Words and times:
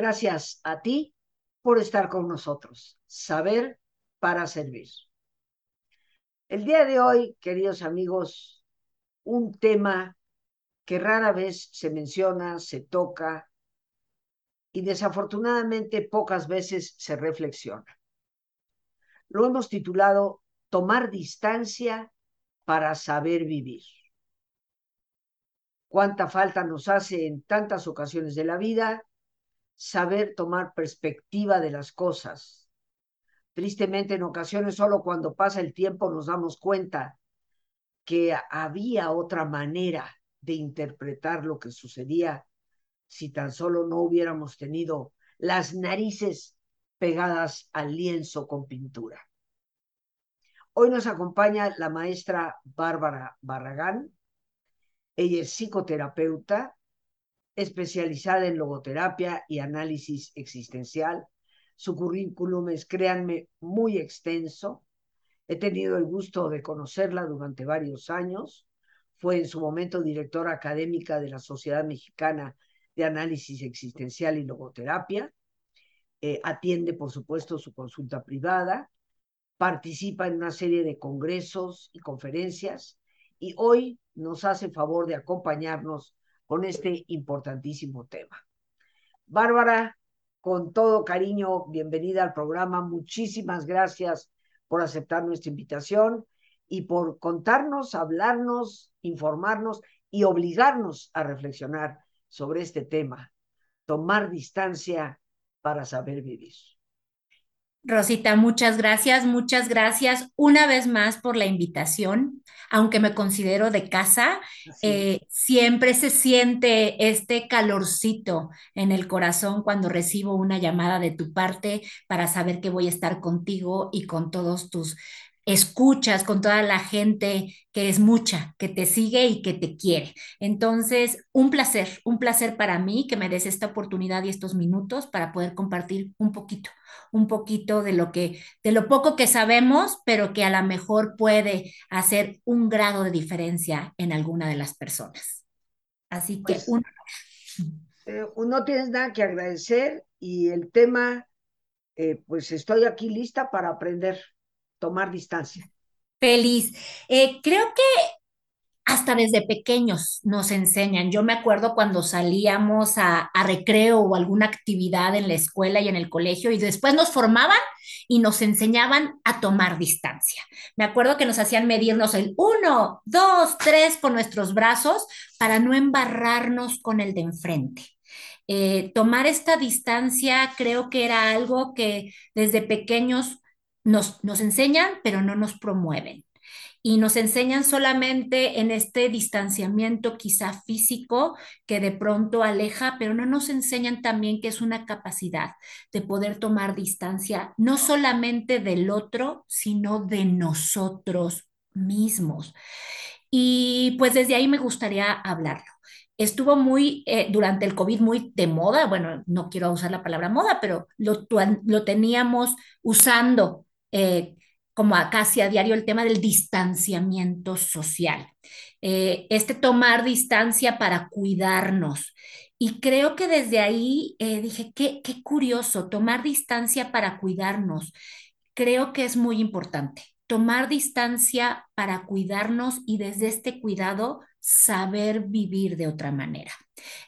Gracias 0.00 0.62
a 0.64 0.80
ti 0.80 1.14
por 1.60 1.78
estar 1.78 2.08
con 2.08 2.26
nosotros. 2.26 2.98
Saber 3.04 3.78
para 4.18 4.46
servir. 4.46 4.88
El 6.48 6.64
día 6.64 6.86
de 6.86 6.98
hoy, 7.00 7.36
queridos 7.38 7.82
amigos, 7.82 8.64
un 9.24 9.52
tema 9.52 10.16
que 10.86 10.98
rara 10.98 11.32
vez 11.32 11.68
se 11.72 11.90
menciona, 11.90 12.60
se 12.60 12.80
toca 12.80 13.50
y 14.72 14.80
desafortunadamente 14.80 16.08
pocas 16.10 16.48
veces 16.48 16.94
se 16.96 17.16
reflexiona. 17.16 17.98
Lo 19.28 19.44
hemos 19.44 19.68
titulado 19.68 20.40
Tomar 20.70 21.10
distancia 21.10 22.10
para 22.64 22.94
saber 22.94 23.44
vivir. 23.44 23.82
Cuánta 25.88 26.26
falta 26.26 26.64
nos 26.64 26.88
hace 26.88 27.26
en 27.26 27.42
tantas 27.42 27.86
ocasiones 27.86 28.34
de 28.34 28.44
la 28.44 28.56
vida 28.56 29.04
saber 29.82 30.34
tomar 30.36 30.74
perspectiva 30.74 31.58
de 31.58 31.70
las 31.70 31.90
cosas. 31.90 32.68
Tristemente, 33.54 34.12
en 34.12 34.24
ocasiones, 34.24 34.74
solo 34.74 35.00
cuando 35.02 35.32
pasa 35.32 35.62
el 35.62 35.72
tiempo 35.72 36.10
nos 36.10 36.26
damos 36.26 36.58
cuenta 36.58 37.18
que 38.04 38.36
había 38.50 39.10
otra 39.10 39.46
manera 39.46 40.14
de 40.42 40.52
interpretar 40.52 41.46
lo 41.46 41.58
que 41.58 41.70
sucedía 41.70 42.44
si 43.06 43.30
tan 43.30 43.52
solo 43.52 43.86
no 43.86 44.00
hubiéramos 44.02 44.58
tenido 44.58 45.14
las 45.38 45.72
narices 45.72 46.58
pegadas 46.98 47.70
al 47.72 47.96
lienzo 47.96 48.46
con 48.46 48.66
pintura. 48.66 49.26
Hoy 50.74 50.90
nos 50.90 51.06
acompaña 51.06 51.74
la 51.78 51.88
maestra 51.88 52.56
Bárbara 52.64 53.38
Barragán. 53.40 54.12
Ella 55.16 55.40
es 55.40 55.54
psicoterapeuta, 55.54 56.76
especializada 57.62 58.46
en 58.46 58.56
logoterapia 58.56 59.44
y 59.48 59.58
análisis 59.58 60.32
existencial. 60.34 61.26
Su 61.76 61.94
currículum 61.94 62.70
es, 62.70 62.86
créanme, 62.86 63.48
muy 63.60 63.98
extenso. 63.98 64.82
He 65.46 65.56
tenido 65.56 65.96
el 65.96 66.04
gusto 66.04 66.48
de 66.48 66.62
conocerla 66.62 67.24
durante 67.24 67.64
varios 67.64 68.08
años. 68.08 68.66
Fue 69.18 69.36
en 69.38 69.46
su 69.46 69.60
momento 69.60 70.02
directora 70.02 70.52
académica 70.52 71.20
de 71.20 71.28
la 71.28 71.38
Sociedad 71.38 71.84
Mexicana 71.84 72.56
de 72.96 73.04
Análisis 73.04 73.62
Existencial 73.62 74.38
y 74.38 74.44
Logoterapia. 74.44 75.32
Eh, 76.22 76.40
atiende, 76.42 76.94
por 76.94 77.10
supuesto, 77.10 77.58
su 77.58 77.72
consulta 77.74 78.22
privada. 78.22 78.90
Participa 79.58 80.26
en 80.26 80.36
una 80.36 80.50
serie 80.50 80.82
de 80.82 80.98
congresos 80.98 81.90
y 81.92 81.98
conferencias. 81.98 82.98
Y 83.38 83.54
hoy 83.58 83.98
nos 84.14 84.44
hace 84.44 84.70
favor 84.70 85.06
de 85.06 85.14
acompañarnos 85.14 86.14
con 86.50 86.64
este 86.64 87.04
importantísimo 87.06 88.06
tema. 88.06 88.44
Bárbara, 89.26 89.96
con 90.40 90.72
todo 90.72 91.04
cariño, 91.04 91.66
bienvenida 91.66 92.24
al 92.24 92.32
programa. 92.32 92.80
Muchísimas 92.80 93.66
gracias 93.66 94.32
por 94.66 94.82
aceptar 94.82 95.22
nuestra 95.22 95.50
invitación 95.50 96.26
y 96.66 96.82
por 96.82 97.20
contarnos, 97.20 97.94
hablarnos, 97.94 98.92
informarnos 99.02 99.80
y 100.10 100.24
obligarnos 100.24 101.12
a 101.14 101.22
reflexionar 101.22 102.00
sobre 102.26 102.62
este 102.62 102.84
tema, 102.84 103.32
tomar 103.86 104.28
distancia 104.28 105.20
para 105.60 105.84
saber 105.84 106.20
vivir. 106.20 106.54
Rosita, 107.82 108.36
muchas 108.36 108.76
gracias, 108.76 109.24
muchas 109.24 109.68
gracias 109.68 110.28
una 110.36 110.66
vez 110.66 110.86
más 110.86 111.16
por 111.16 111.36
la 111.36 111.46
invitación. 111.46 112.42
Aunque 112.72 113.00
me 113.00 113.14
considero 113.14 113.70
de 113.70 113.88
casa, 113.88 114.40
eh, 114.82 115.20
siempre 115.28 115.92
se 115.94 116.10
siente 116.10 117.08
este 117.08 117.48
calorcito 117.48 118.50
en 118.74 118.92
el 118.92 119.08
corazón 119.08 119.64
cuando 119.64 119.88
recibo 119.88 120.34
una 120.34 120.58
llamada 120.58 121.00
de 121.00 121.10
tu 121.10 121.32
parte 121.32 121.82
para 122.06 122.28
saber 122.28 122.60
que 122.60 122.70
voy 122.70 122.86
a 122.86 122.90
estar 122.90 123.20
contigo 123.20 123.90
y 123.92 124.06
con 124.06 124.30
todos 124.30 124.70
tus 124.70 124.96
escuchas 125.46 126.24
con 126.24 126.40
toda 126.40 126.62
la 126.62 126.78
gente 126.78 127.54
que 127.72 127.88
es 127.88 127.98
mucha, 127.98 128.54
que 128.58 128.68
te 128.68 128.86
sigue 128.86 129.26
y 129.26 129.42
que 129.42 129.54
te 129.54 129.76
quiere. 129.76 130.14
Entonces, 130.38 131.24
un 131.32 131.50
placer, 131.50 132.00
un 132.04 132.18
placer 132.18 132.56
para 132.56 132.78
mí 132.78 133.06
que 133.08 133.16
me 133.16 133.28
des 133.28 133.46
esta 133.46 133.66
oportunidad 133.66 134.24
y 134.24 134.28
estos 134.28 134.54
minutos 134.54 135.06
para 135.06 135.32
poder 135.32 135.54
compartir 135.54 136.12
un 136.18 136.32
poquito, 136.32 136.70
un 137.12 137.26
poquito 137.26 137.82
de 137.82 137.92
lo 137.92 138.12
que, 138.12 138.42
de 138.62 138.72
lo 138.72 138.88
poco 138.88 139.16
que 139.16 139.26
sabemos, 139.26 139.98
pero 140.04 140.32
que 140.32 140.44
a 140.44 140.50
lo 140.50 140.66
mejor 140.66 141.16
puede 141.16 141.74
hacer 141.88 142.40
un 142.44 142.68
grado 142.68 143.04
de 143.04 143.10
diferencia 143.10 143.94
en 143.98 144.12
alguna 144.12 144.48
de 144.48 144.56
las 144.56 144.74
personas. 144.76 145.44
Así 146.10 146.42
que 146.42 146.54
pues, 146.54 146.68
un... 146.68 146.82
Eh, 148.06 148.24
no 148.36 148.64
tienes 148.64 148.90
nada 148.90 149.12
que 149.12 149.22
agradecer 149.22 150.04
y 150.18 150.48
el 150.48 150.72
tema, 150.72 151.28
eh, 151.96 152.22
pues 152.26 152.50
estoy 152.50 152.84
aquí 152.84 153.08
lista 153.08 153.50
para 153.50 153.68
aprender 153.68 154.20
tomar 154.80 155.12
distancia. 155.12 155.70
Feliz. 156.18 156.74
Eh, 157.08 157.40
creo 157.42 157.72
que 157.74 157.82
hasta 158.90 159.14
desde 159.14 159.42
pequeños 159.42 160.20
nos 160.24 160.50
enseñan. 160.50 161.12
Yo 161.12 161.22
me 161.22 161.32
acuerdo 161.32 161.74
cuando 161.74 162.02
salíamos 162.02 162.98
a, 162.98 163.30
recreo 163.44 164.00
o 164.00 164.16
alguna 164.16 164.46
actividad 164.46 165.14
en 165.14 165.28
la 165.28 165.34
escuela 165.34 165.80
y 165.80 165.88
en 165.88 165.96
el 165.96 166.10
colegio 166.10 166.50
y 166.50 166.58
después 166.58 166.94
nos 166.94 167.10
formaban 167.10 167.58
y 168.08 168.18
nos 168.18 168.42
enseñaban 168.42 169.20
a 169.24 169.40
tomar 169.40 169.78
distancia. 169.78 170.42
Me 170.76 170.84
acuerdo 170.84 171.16
que 171.16 171.26
nos 171.26 171.38
hacían 171.38 171.68
medirnos 171.68 172.14
el 172.14 172.34
uno, 172.36 173.00
dos, 173.04 173.56
tres 173.58 173.96
con 173.96 174.12
nuestros 174.12 174.54
brazos 174.54 175.06
para 175.38 175.60
no 175.60 175.72
embarrarnos 175.72 176.80
con 176.80 177.00
el 177.00 177.14
de 177.14 177.20
enfrente. 177.20 177.86
Eh, 178.48 178.90
tomar 178.92 179.26
esta 179.26 179.56
distancia 179.56 180.52
creo 180.56 180.90
que 180.90 181.04
era 181.04 181.30
algo 181.30 181.72
que 181.74 182.12
desde 182.34 182.62
pequeños 182.62 183.38
nos, 183.84 184.22
nos 184.24 184.40
enseñan, 184.40 184.90
pero 185.02 185.22
no 185.22 185.34
nos 185.36 185.58
promueven. 185.58 186.24
Y 186.82 186.96
nos 186.96 187.16
enseñan 187.16 187.62
solamente 187.62 188.60
en 188.60 188.70
este 188.70 189.10
distanciamiento 189.10 190.16
quizá 190.16 190.62
físico 190.62 191.36
que 191.66 191.78
de 191.78 191.92
pronto 191.92 192.42
aleja, 192.42 192.96
pero 192.98 193.12
no 193.12 193.26
nos 193.26 193.50
enseñan 193.50 194.00
también 194.00 194.40
que 194.40 194.48
es 194.48 194.62
una 194.62 194.86
capacidad 194.86 195.52
de 195.92 196.00
poder 196.00 196.38
tomar 196.38 196.74
distancia, 196.74 197.52
no 197.58 197.76
solamente 197.76 198.60
del 198.60 198.90
otro, 198.90 199.44
sino 199.46 200.00
de 200.00 200.24
nosotros 200.24 201.48
mismos. 201.74 202.54
Y 203.30 203.96
pues 203.98 204.14
desde 204.14 204.34
ahí 204.34 204.48
me 204.48 204.58
gustaría 204.58 205.12
hablarlo 205.12 205.70
estuvo 206.20 206.54
muy, 206.54 207.02
eh, 207.06 207.28
durante 207.30 207.64
el 207.64 207.74
COVID, 207.74 208.00
muy 208.00 208.32
de 208.36 208.46
moda, 208.46 208.86
bueno, 208.86 209.22
no 209.26 209.48
quiero 209.48 209.72
usar 209.72 209.90
la 209.90 210.02
palabra 210.02 210.28
moda, 210.28 210.58
pero 210.60 210.86
lo, 210.98 211.26
lo 211.64 211.84
teníamos 211.84 212.54
usando 212.82 213.64
eh, 213.92 214.36
como 214.74 214.94
casi 215.10 215.40
a 215.40 215.48
diario 215.48 215.74
el 215.74 215.84
tema 215.84 216.04
del 216.04 216.20
distanciamiento 216.20 217.56
social. 217.56 218.26
Eh, 218.82 219.26
este 219.30 219.54
tomar 219.54 220.04
distancia 220.04 220.78
para 220.78 221.08
cuidarnos. 221.10 222.14
Y 222.58 222.80
creo 222.80 223.16
que 223.16 223.26
desde 223.26 223.58
ahí 223.60 224.16
eh, 224.18 224.40
dije, 224.40 224.72
qué, 224.74 225.00
qué 225.02 225.22
curioso, 225.22 225.88
tomar 225.88 226.22
distancia 226.22 226.92
para 226.92 227.18
cuidarnos. 227.18 227.92
Creo 228.54 228.92
que 228.92 229.04
es 229.04 229.16
muy 229.16 229.40
importante. 229.40 230.04
Tomar 230.26 230.68
distancia 230.68 231.66
para 231.74 232.04
cuidarnos 232.04 232.80
y 232.86 232.98
desde 232.98 233.28
este 233.28 233.60
cuidado 233.60 234.20
saber 234.40 235.20
vivir 235.26 235.76
de 235.76 235.86
otra 235.86 236.12
manera. 236.12 236.52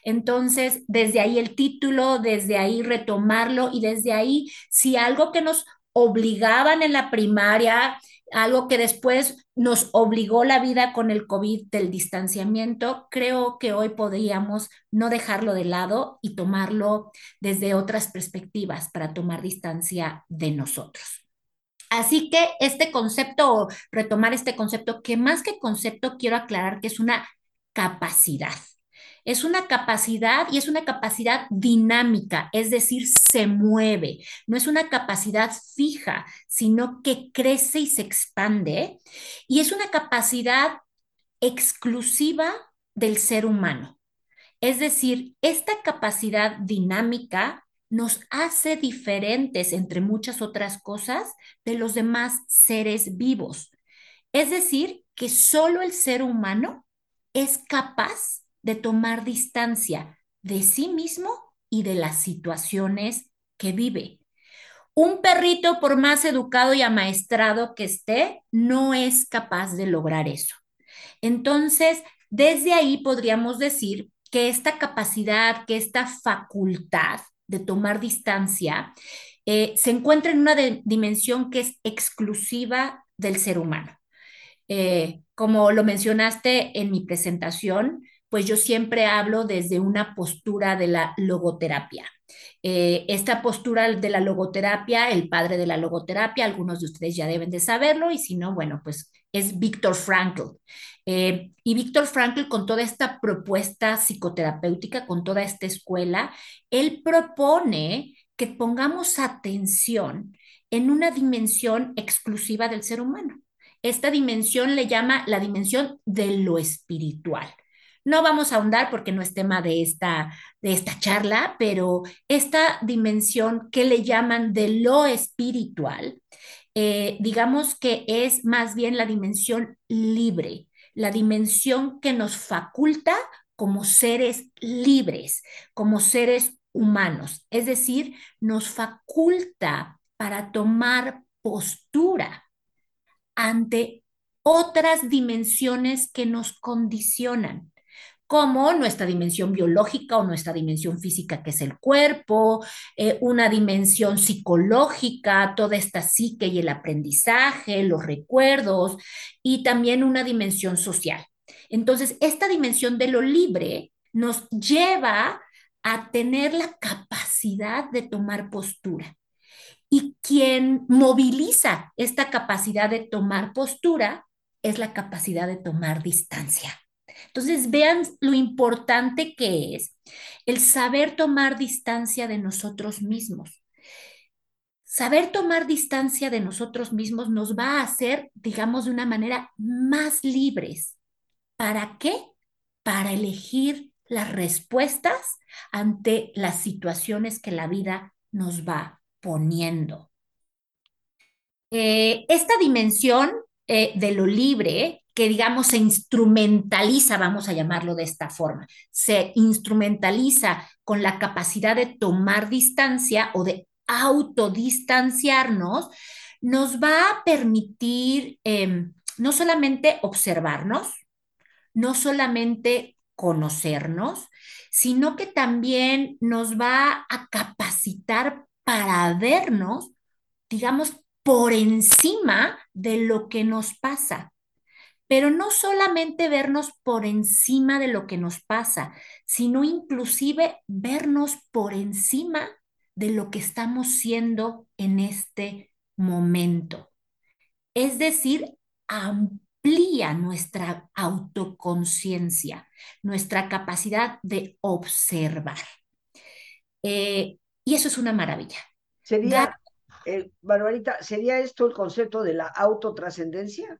Entonces, 0.03 0.83
desde 0.87 1.19
ahí 1.19 1.39
el 1.39 1.55
título, 1.55 2.19
desde 2.19 2.57
ahí 2.57 2.83
retomarlo 2.83 3.69
y 3.73 3.81
desde 3.81 4.13
ahí, 4.13 4.51
si 4.69 4.95
algo 4.97 5.31
que 5.31 5.41
nos 5.41 5.65
obligaban 5.93 6.81
en 6.81 6.93
la 6.93 7.09
primaria, 7.11 7.99
algo 8.31 8.67
que 8.67 8.77
después 8.77 9.45
nos 9.55 9.89
obligó 9.93 10.43
la 10.43 10.59
vida 10.59 10.91
con 10.93 11.11
el 11.11 11.27
COVID 11.27 11.67
del 11.69 11.91
distanciamiento, 11.91 13.07
creo 13.11 13.59
que 13.59 13.73
hoy 13.73 13.89
podríamos 13.89 14.69
no 14.91 15.09
dejarlo 15.09 15.53
de 15.53 15.65
lado 15.65 16.19
y 16.21 16.35
tomarlo 16.35 17.11
desde 17.39 17.75
otras 17.75 18.11
perspectivas 18.11 18.89
para 18.91 19.13
tomar 19.13 19.41
distancia 19.41 20.25
de 20.29 20.51
nosotros. 20.51 21.23
Así 21.89 22.31
que 22.31 22.49
este 22.59 22.91
concepto, 22.91 23.67
retomar 23.91 24.33
este 24.33 24.55
concepto, 24.55 25.03
que 25.03 25.15
más 25.15 25.43
que 25.43 25.59
concepto 25.59 26.17
quiero 26.17 26.35
aclarar 26.37 26.81
que 26.81 26.87
es 26.87 26.99
una 26.99 27.27
capacidad. 27.71 28.53
Es 29.25 29.43
una 29.43 29.67
capacidad 29.67 30.47
y 30.51 30.57
es 30.57 30.67
una 30.67 30.85
capacidad 30.85 31.47
dinámica, 31.49 32.49
es 32.51 32.69
decir, 32.69 33.07
se 33.07 33.47
mueve. 33.47 34.19
No 34.47 34.57
es 34.57 34.67
una 34.67 34.89
capacidad 34.89 35.51
fija, 35.75 36.25
sino 36.47 37.01
que 37.01 37.31
crece 37.31 37.79
y 37.79 37.87
se 37.87 38.01
expande. 38.01 38.99
Y 39.47 39.59
es 39.61 39.71
una 39.71 39.89
capacidad 39.89 40.79
exclusiva 41.39 42.53
del 42.95 43.17
ser 43.17 43.45
humano. 43.45 43.97
Es 44.61 44.79
decir, 44.79 45.35
esta 45.41 45.81
capacidad 45.83 46.57
dinámica 46.57 47.65
nos 47.89 48.21
hace 48.29 48.75
diferentes, 48.75 49.73
entre 49.73 50.01
muchas 50.01 50.41
otras 50.41 50.81
cosas, 50.81 51.33
de 51.65 51.75
los 51.75 51.93
demás 51.93 52.39
seres 52.47 53.17
vivos. 53.17 53.71
Es 54.31 54.49
decir, 54.49 55.03
que 55.15 55.29
solo 55.29 55.81
el 55.81 55.91
ser 55.91 56.23
humano 56.23 56.85
es 57.33 57.59
capaz 57.69 58.42
de 58.63 58.75
tomar 58.75 59.23
distancia 59.23 60.17
de 60.41 60.63
sí 60.63 60.87
mismo 60.89 61.29
y 61.69 61.83
de 61.83 61.95
las 61.95 62.21
situaciones 62.21 63.29
que 63.57 63.71
vive. 63.71 64.19
Un 64.95 65.21
perrito, 65.21 65.79
por 65.79 65.97
más 65.97 66.25
educado 66.25 66.73
y 66.73 66.81
amaestrado 66.81 67.75
que 67.75 67.85
esté, 67.85 68.41
no 68.51 68.93
es 68.93 69.27
capaz 69.27 69.75
de 69.75 69.87
lograr 69.87 70.27
eso. 70.27 70.55
Entonces, 71.21 72.03
desde 72.29 72.73
ahí 72.73 72.97
podríamos 72.97 73.59
decir 73.59 74.09
que 74.29 74.49
esta 74.49 74.77
capacidad, 74.77 75.65
que 75.65 75.77
esta 75.77 76.07
facultad 76.07 77.21
de 77.47 77.59
tomar 77.59 77.99
distancia, 77.99 78.93
eh, 79.45 79.73
se 79.75 79.91
encuentra 79.91 80.31
en 80.31 80.39
una 80.39 80.55
dimensión 80.55 81.49
que 81.49 81.61
es 81.61 81.79
exclusiva 81.83 83.05
del 83.17 83.37
ser 83.37 83.57
humano. 83.59 83.97
Eh, 84.67 85.21
como 85.35 85.71
lo 85.71 85.83
mencionaste 85.83 86.79
en 86.79 86.91
mi 86.91 87.01
presentación, 87.01 88.03
pues 88.33 88.47
yo 88.47 88.57
siempre 88.57 89.05
hablo 89.05 89.43
desde 89.43 89.79
una 89.79 90.15
postura 90.15 90.75
de 90.75 90.87
la 90.87 91.13
logoterapia. 91.17 92.03
Eh, 92.63 93.05
esta 93.07 93.43
postura 93.43 93.87
de 93.91 94.09
la 94.09 94.21
logoterapia, 94.21 95.11
el 95.11 95.29
padre 95.29 95.55
de 95.55 95.67
la 95.67 95.77
logoterapia, 95.77 96.43
algunos 96.43 96.79
de 96.79 96.87
ustedes 96.87 97.15
ya 97.15 97.27
deben 97.27 97.51
de 97.51 97.59
saberlo 97.59 98.09
y 98.09 98.17
si 98.17 98.35
no, 98.35 98.55
bueno, 98.55 98.81
pues 98.83 99.11
es 99.31 99.59
Víctor 99.59 99.93
Frankl. 99.93 100.57
Eh, 101.05 101.51
y 101.63 101.75
Víctor 101.75 102.07
Frankl, 102.07 102.47
con 102.47 102.65
toda 102.65 102.81
esta 102.81 103.19
propuesta 103.19 103.97
psicoterapéutica, 103.97 105.05
con 105.05 105.23
toda 105.23 105.43
esta 105.43 105.67
escuela, 105.67 106.33
él 106.71 107.03
propone 107.05 108.15
que 108.35 108.47
pongamos 108.47 109.19
atención 109.19 110.35
en 110.71 110.89
una 110.89 111.11
dimensión 111.11 111.93
exclusiva 111.97 112.67
del 112.67 112.81
ser 112.81 112.99
humano. 112.99 113.43
Esta 113.83 114.09
dimensión 114.09 114.75
le 114.75 114.87
llama 114.87 115.23
la 115.27 115.39
dimensión 115.39 115.99
de 116.03 116.35
lo 116.39 116.57
espiritual. 116.57 117.53
No 118.05 118.21
vamos 118.21 118.51
a 118.51 118.57
ahondar 118.57 118.89
porque 118.89 119.11
no 119.11 119.21
es 119.21 119.33
tema 119.33 119.61
de 119.61 119.81
esta, 119.81 120.33
de 120.61 120.73
esta 120.73 120.99
charla, 120.99 121.55
pero 121.57 122.03
esta 122.27 122.79
dimensión 122.81 123.69
que 123.71 123.85
le 123.85 124.03
llaman 124.03 124.53
de 124.53 124.81
lo 124.81 125.05
espiritual, 125.05 126.21
eh, 126.75 127.17
digamos 127.21 127.75
que 127.75 128.03
es 128.07 128.43
más 128.45 128.75
bien 128.75 128.97
la 128.97 129.05
dimensión 129.05 129.77
libre, 129.87 130.67
la 130.93 131.11
dimensión 131.11 131.99
que 132.01 132.13
nos 132.13 132.35
faculta 132.35 133.15
como 133.55 133.85
seres 133.85 134.49
libres, 134.59 135.43
como 135.73 135.99
seres 135.99 136.57
humanos. 136.73 137.45
Es 137.51 137.65
decir, 137.65 138.15
nos 138.41 138.67
faculta 138.69 139.99
para 140.17 140.51
tomar 140.51 141.23
postura 141.41 142.49
ante 143.35 144.03
otras 144.43 145.09
dimensiones 145.09 146.11
que 146.11 146.25
nos 146.25 146.59
condicionan 146.59 147.72
como 148.27 148.73
nuestra 148.73 149.05
dimensión 149.05 149.51
biológica 149.51 150.17
o 150.17 150.23
nuestra 150.23 150.53
dimensión 150.53 150.99
física, 150.99 151.43
que 151.43 151.51
es 151.51 151.61
el 151.61 151.77
cuerpo, 151.77 152.65
eh, 152.97 153.17
una 153.21 153.49
dimensión 153.49 154.17
psicológica, 154.17 155.53
toda 155.55 155.75
esta 155.75 156.01
psique 156.01 156.47
y 156.47 156.59
el 156.59 156.69
aprendizaje, 156.69 157.83
los 157.83 158.05
recuerdos, 158.05 158.97
y 159.41 159.63
también 159.63 160.03
una 160.03 160.23
dimensión 160.23 160.77
social. 160.77 161.25
Entonces, 161.69 162.17
esta 162.21 162.47
dimensión 162.47 162.97
de 162.97 163.07
lo 163.07 163.21
libre 163.21 163.91
nos 164.13 164.49
lleva 164.49 165.41
a 165.83 166.11
tener 166.11 166.53
la 166.53 166.73
capacidad 166.79 167.89
de 167.91 168.03
tomar 168.03 168.49
postura. 168.49 169.15
Y 169.89 170.15
quien 170.21 170.85
moviliza 170.87 171.93
esta 171.97 172.29
capacidad 172.29 172.89
de 172.89 173.01
tomar 173.01 173.53
postura 173.53 174.25
es 174.63 174.79
la 174.79 174.93
capacidad 174.93 175.45
de 175.45 175.57
tomar 175.57 176.01
distancia. 176.01 176.82
Entonces, 177.27 177.69
vean 177.69 178.03
lo 178.19 178.33
importante 178.33 179.35
que 179.35 179.75
es 179.75 179.95
el 180.45 180.59
saber 180.59 181.15
tomar 181.15 181.57
distancia 181.57 182.27
de 182.27 182.37
nosotros 182.37 183.01
mismos. 183.01 183.63
Saber 184.83 185.31
tomar 185.31 185.65
distancia 185.65 186.29
de 186.29 186.39
nosotros 186.39 186.93
mismos 186.93 187.29
nos 187.29 187.57
va 187.57 187.79
a 187.79 187.83
hacer, 187.83 188.31
digamos, 188.35 188.85
de 188.85 188.91
una 188.91 189.05
manera 189.05 189.51
más 189.57 190.23
libres. 190.23 190.97
¿Para 191.55 191.97
qué? 191.97 192.13
Para 192.83 193.11
elegir 193.11 193.91
las 194.07 194.31
respuestas 194.31 195.37
ante 195.71 196.31
las 196.35 196.61
situaciones 196.61 197.41
que 197.41 197.51
la 197.51 197.67
vida 197.67 198.13
nos 198.31 198.67
va 198.67 199.01
poniendo. 199.19 200.11
Eh, 201.71 202.25
esta 202.27 202.53
dimensión 202.59 203.31
eh, 203.67 203.93
de 203.95 204.11
lo 204.11 204.27
libre 204.27 205.02
que 205.13 205.29
digamos 205.29 205.67
se 205.67 205.77
instrumentaliza, 205.77 207.17
vamos 207.17 207.47
a 207.47 207.53
llamarlo 207.53 207.95
de 207.95 208.03
esta 208.03 208.29
forma, 208.29 208.67
se 208.91 209.31
instrumentaliza 209.35 210.67
con 210.83 211.01
la 211.01 211.19
capacidad 211.19 211.75
de 211.75 211.85
tomar 211.85 212.49
distancia 212.49 213.29
o 213.33 213.43
de 213.43 213.67
autodistanciarnos, 213.87 215.89
nos 216.41 216.81
va 216.81 217.09
a 217.09 217.23
permitir 217.23 218.39
em, 218.43 218.93
no 219.17 219.31
solamente 219.31 219.99
observarnos, 220.01 220.87
no 221.73 221.93
solamente 221.93 222.97
conocernos, 223.15 224.27
sino 224.71 225.15
que 225.15 225.27
también 225.27 226.17
nos 226.19 226.59
va 226.59 227.05
a 227.09 227.27
capacitar 227.29 228.45
para 228.63 229.13
vernos, 229.13 229.91
digamos, 230.49 230.93
por 231.21 231.53
encima 231.53 232.57
de 232.73 233.05
lo 233.05 233.29
que 233.29 233.43
nos 233.43 233.77
pasa 233.77 234.32
pero 235.13 235.29
no 235.29 235.51
solamente 235.51 236.27
vernos 236.27 236.71
por 236.81 237.05
encima 237.05 237.77
de 237.77 237.87
lo 237.87 238.07
que 238.07 238.17
nos 238.17 238.41
pasa, 238.41 238.95
sino 239.27 239.63
inclusive 239.63 240.63
vernos 240.65 241.37
por 241.51 241.75
encima 241.75 242.49
de 242.95 243.11
lo 243.11 243.29
que 243.29 243.37
estamos 243.37 243.89
siendo 243.89 244.65
en 244.75 244.99
este 244.99 245.71
momento. 245.95 246.91
Es 247.75 247.99
decir, 247.99 248.57
amplía 248.87 250.15
nuestra 250.15 250.89
autoconciencia, 250.95 252.67
nuestra 253.03 253.49
capacidad 253.49 254.17
de 254.23 254.57
observar. 254.61 255.59
Eh, 256.81 257.37
y 257.63 257.75
eso 257.75 257.87
es 257.87 257.99
una 257.99 258.13
maravilla. 258.13 258.61
Sería, 259.03 259.59
eh, 260.07 260.31
Barbarita, 260.41 261.03
¿sería 261.03 261.37
esto 261.37 261.67
el 261.67 261.73
concepto 261.73 262.23
de 262.23 262.33
la 262.33 262.47
autotrascendencia? 262.47 263.79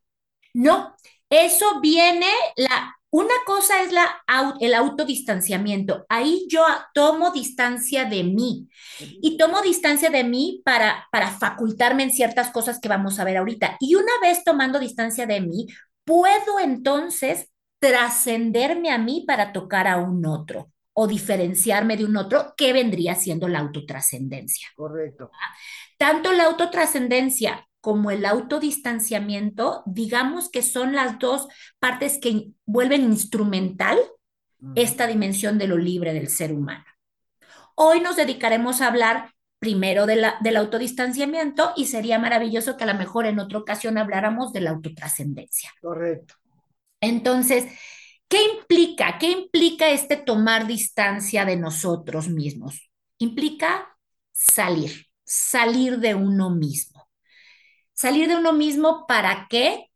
No, 0.53 0.95
eso 1.29 1.79
viene, 1.81 2.27
la, 2.55 2.95
una 3.09 3.33
cosa 3.45 3.81
es 3.83 3.91
la, 3.91 4.23
el 4.59 4.73
autodistanciamiento. 4.73 6.05
Ahí 6.09 6.47
yo 6.49 6.65
tomo 6.93 7.31
distancia 7.31 8.05
de 8.05 8.23
mí 8.23 8.67
y 8.99 9.37
tomo 9.37 9.61
distancia 9.61 10.09
de 10.09 10.23
mí 10.23 10.61
para, 10.65 11.07
para 11.11 11.29
facultarme 11.31 12.03
en 12.03 12.11
ciertas 12.11 12.49
cosas 12.49 12.79
que 12.79 12.89
vamos 12.89 13.19
a 13.19 13.23
ver 13.23 13.37
ahorita. 13.37 13.77
Y 13.79 13.95
una 13.95 14.11
vez 14.21 14.43
tomando 14.43 14.79
distancia 14.79 15.25
de 15.25 15.41
mí, 15.41 15.67
puedo 16.03 16.59
entonces 16.59 17.49
trascenderme 17.79 18.91
a 18.91 18.97
mí 18.97 19.25
para 19.27 19.51
tocar 19.51 19.87
a 19.87 19.97
un 19.97 20.25
otro 20.25 20.71
o 20.93 21.07
diferenciarme 21.07 21.97
de 21.97 22.05
un 22.05 22.15
otro, 22.17 22.53
que 22.55 22.71
vendría 22.71 23.15
siendo 23.15 23.47
la 23.47 23.59
autotrascendencia. 23.59 24.67
Correcto. 24.75 25.31
Tanto 25.97 26.31
la 26.31 26.45
autotrascendencia 26.45 27.67
como 27.83 28.11
el 28.11 28.25
autodistanciamiento, 28.25 29.83
digamos 29.85 30.49
que 30.49 30.61
son 30.63 30.93
las 30.93 31.19
dos 31.19 31.49
partes 31.79 32.17
que 32.17 32.47
vuelven 32.65 33.03
instrumental 33.03 33.99
esta 34.75 35.05
dimensión 35.05 35.57
de 35.57 35.67
lo 35.67 35.77
libre 35.77 36.13
del 36.13 36.29
ser 36.29 36.53
humano. 36.53 36.85
Hoy 37.75 37.99
nos 37.99 38.15
dedicaremos 38.15 38.79
a 38.79 38.87
hablar 38.87 39.33
primero 39.59 40.05
de 40.05 40.15
la, 40.15 40.37
del 40.39 40.55
autodistanciamiento 40.55 41.73
y 41.75 41.87
sería 41.87 42.17
maravilloso 42.19 42.77
que 42.77 42.85
a 42.85 42.87
lo 42.87 42.93
mejor 42.93 43.25
en 43.25 43.39
otra 43.39 43.59
ocasión 43.59 43.97
habláramos 43.97 44.53
de 44.53 44.61
la 44.61 44.69
autotrascendencia. 44.69 45.69
Correcto. 45.81 46.35
Entonces, 47.01 47.65
¿qué 48.29 48.37
implica? 48.59 49.17
¿Qué 49.17 49.29
implica 49.29 49.89
este 49.89 50.15
tomar 50.15 50.67
distancia 50.67 51.43
de 51.43 51.57
nosotros 51.57 52.29
mismos? 52.29 52.89
Implica 53.17 53.97
salir, 54.31 55.07
salir 55.25 55.99
de 55.99 56.15
uno 56.15 56.49
mismo. 56.49 56.92
Salir 57.93 58.27
de 58.27 58.35
uno 58.35 58.53
mismo, 58.53 59.05
¿para 59.07 59.47
qué? 59.49 59.89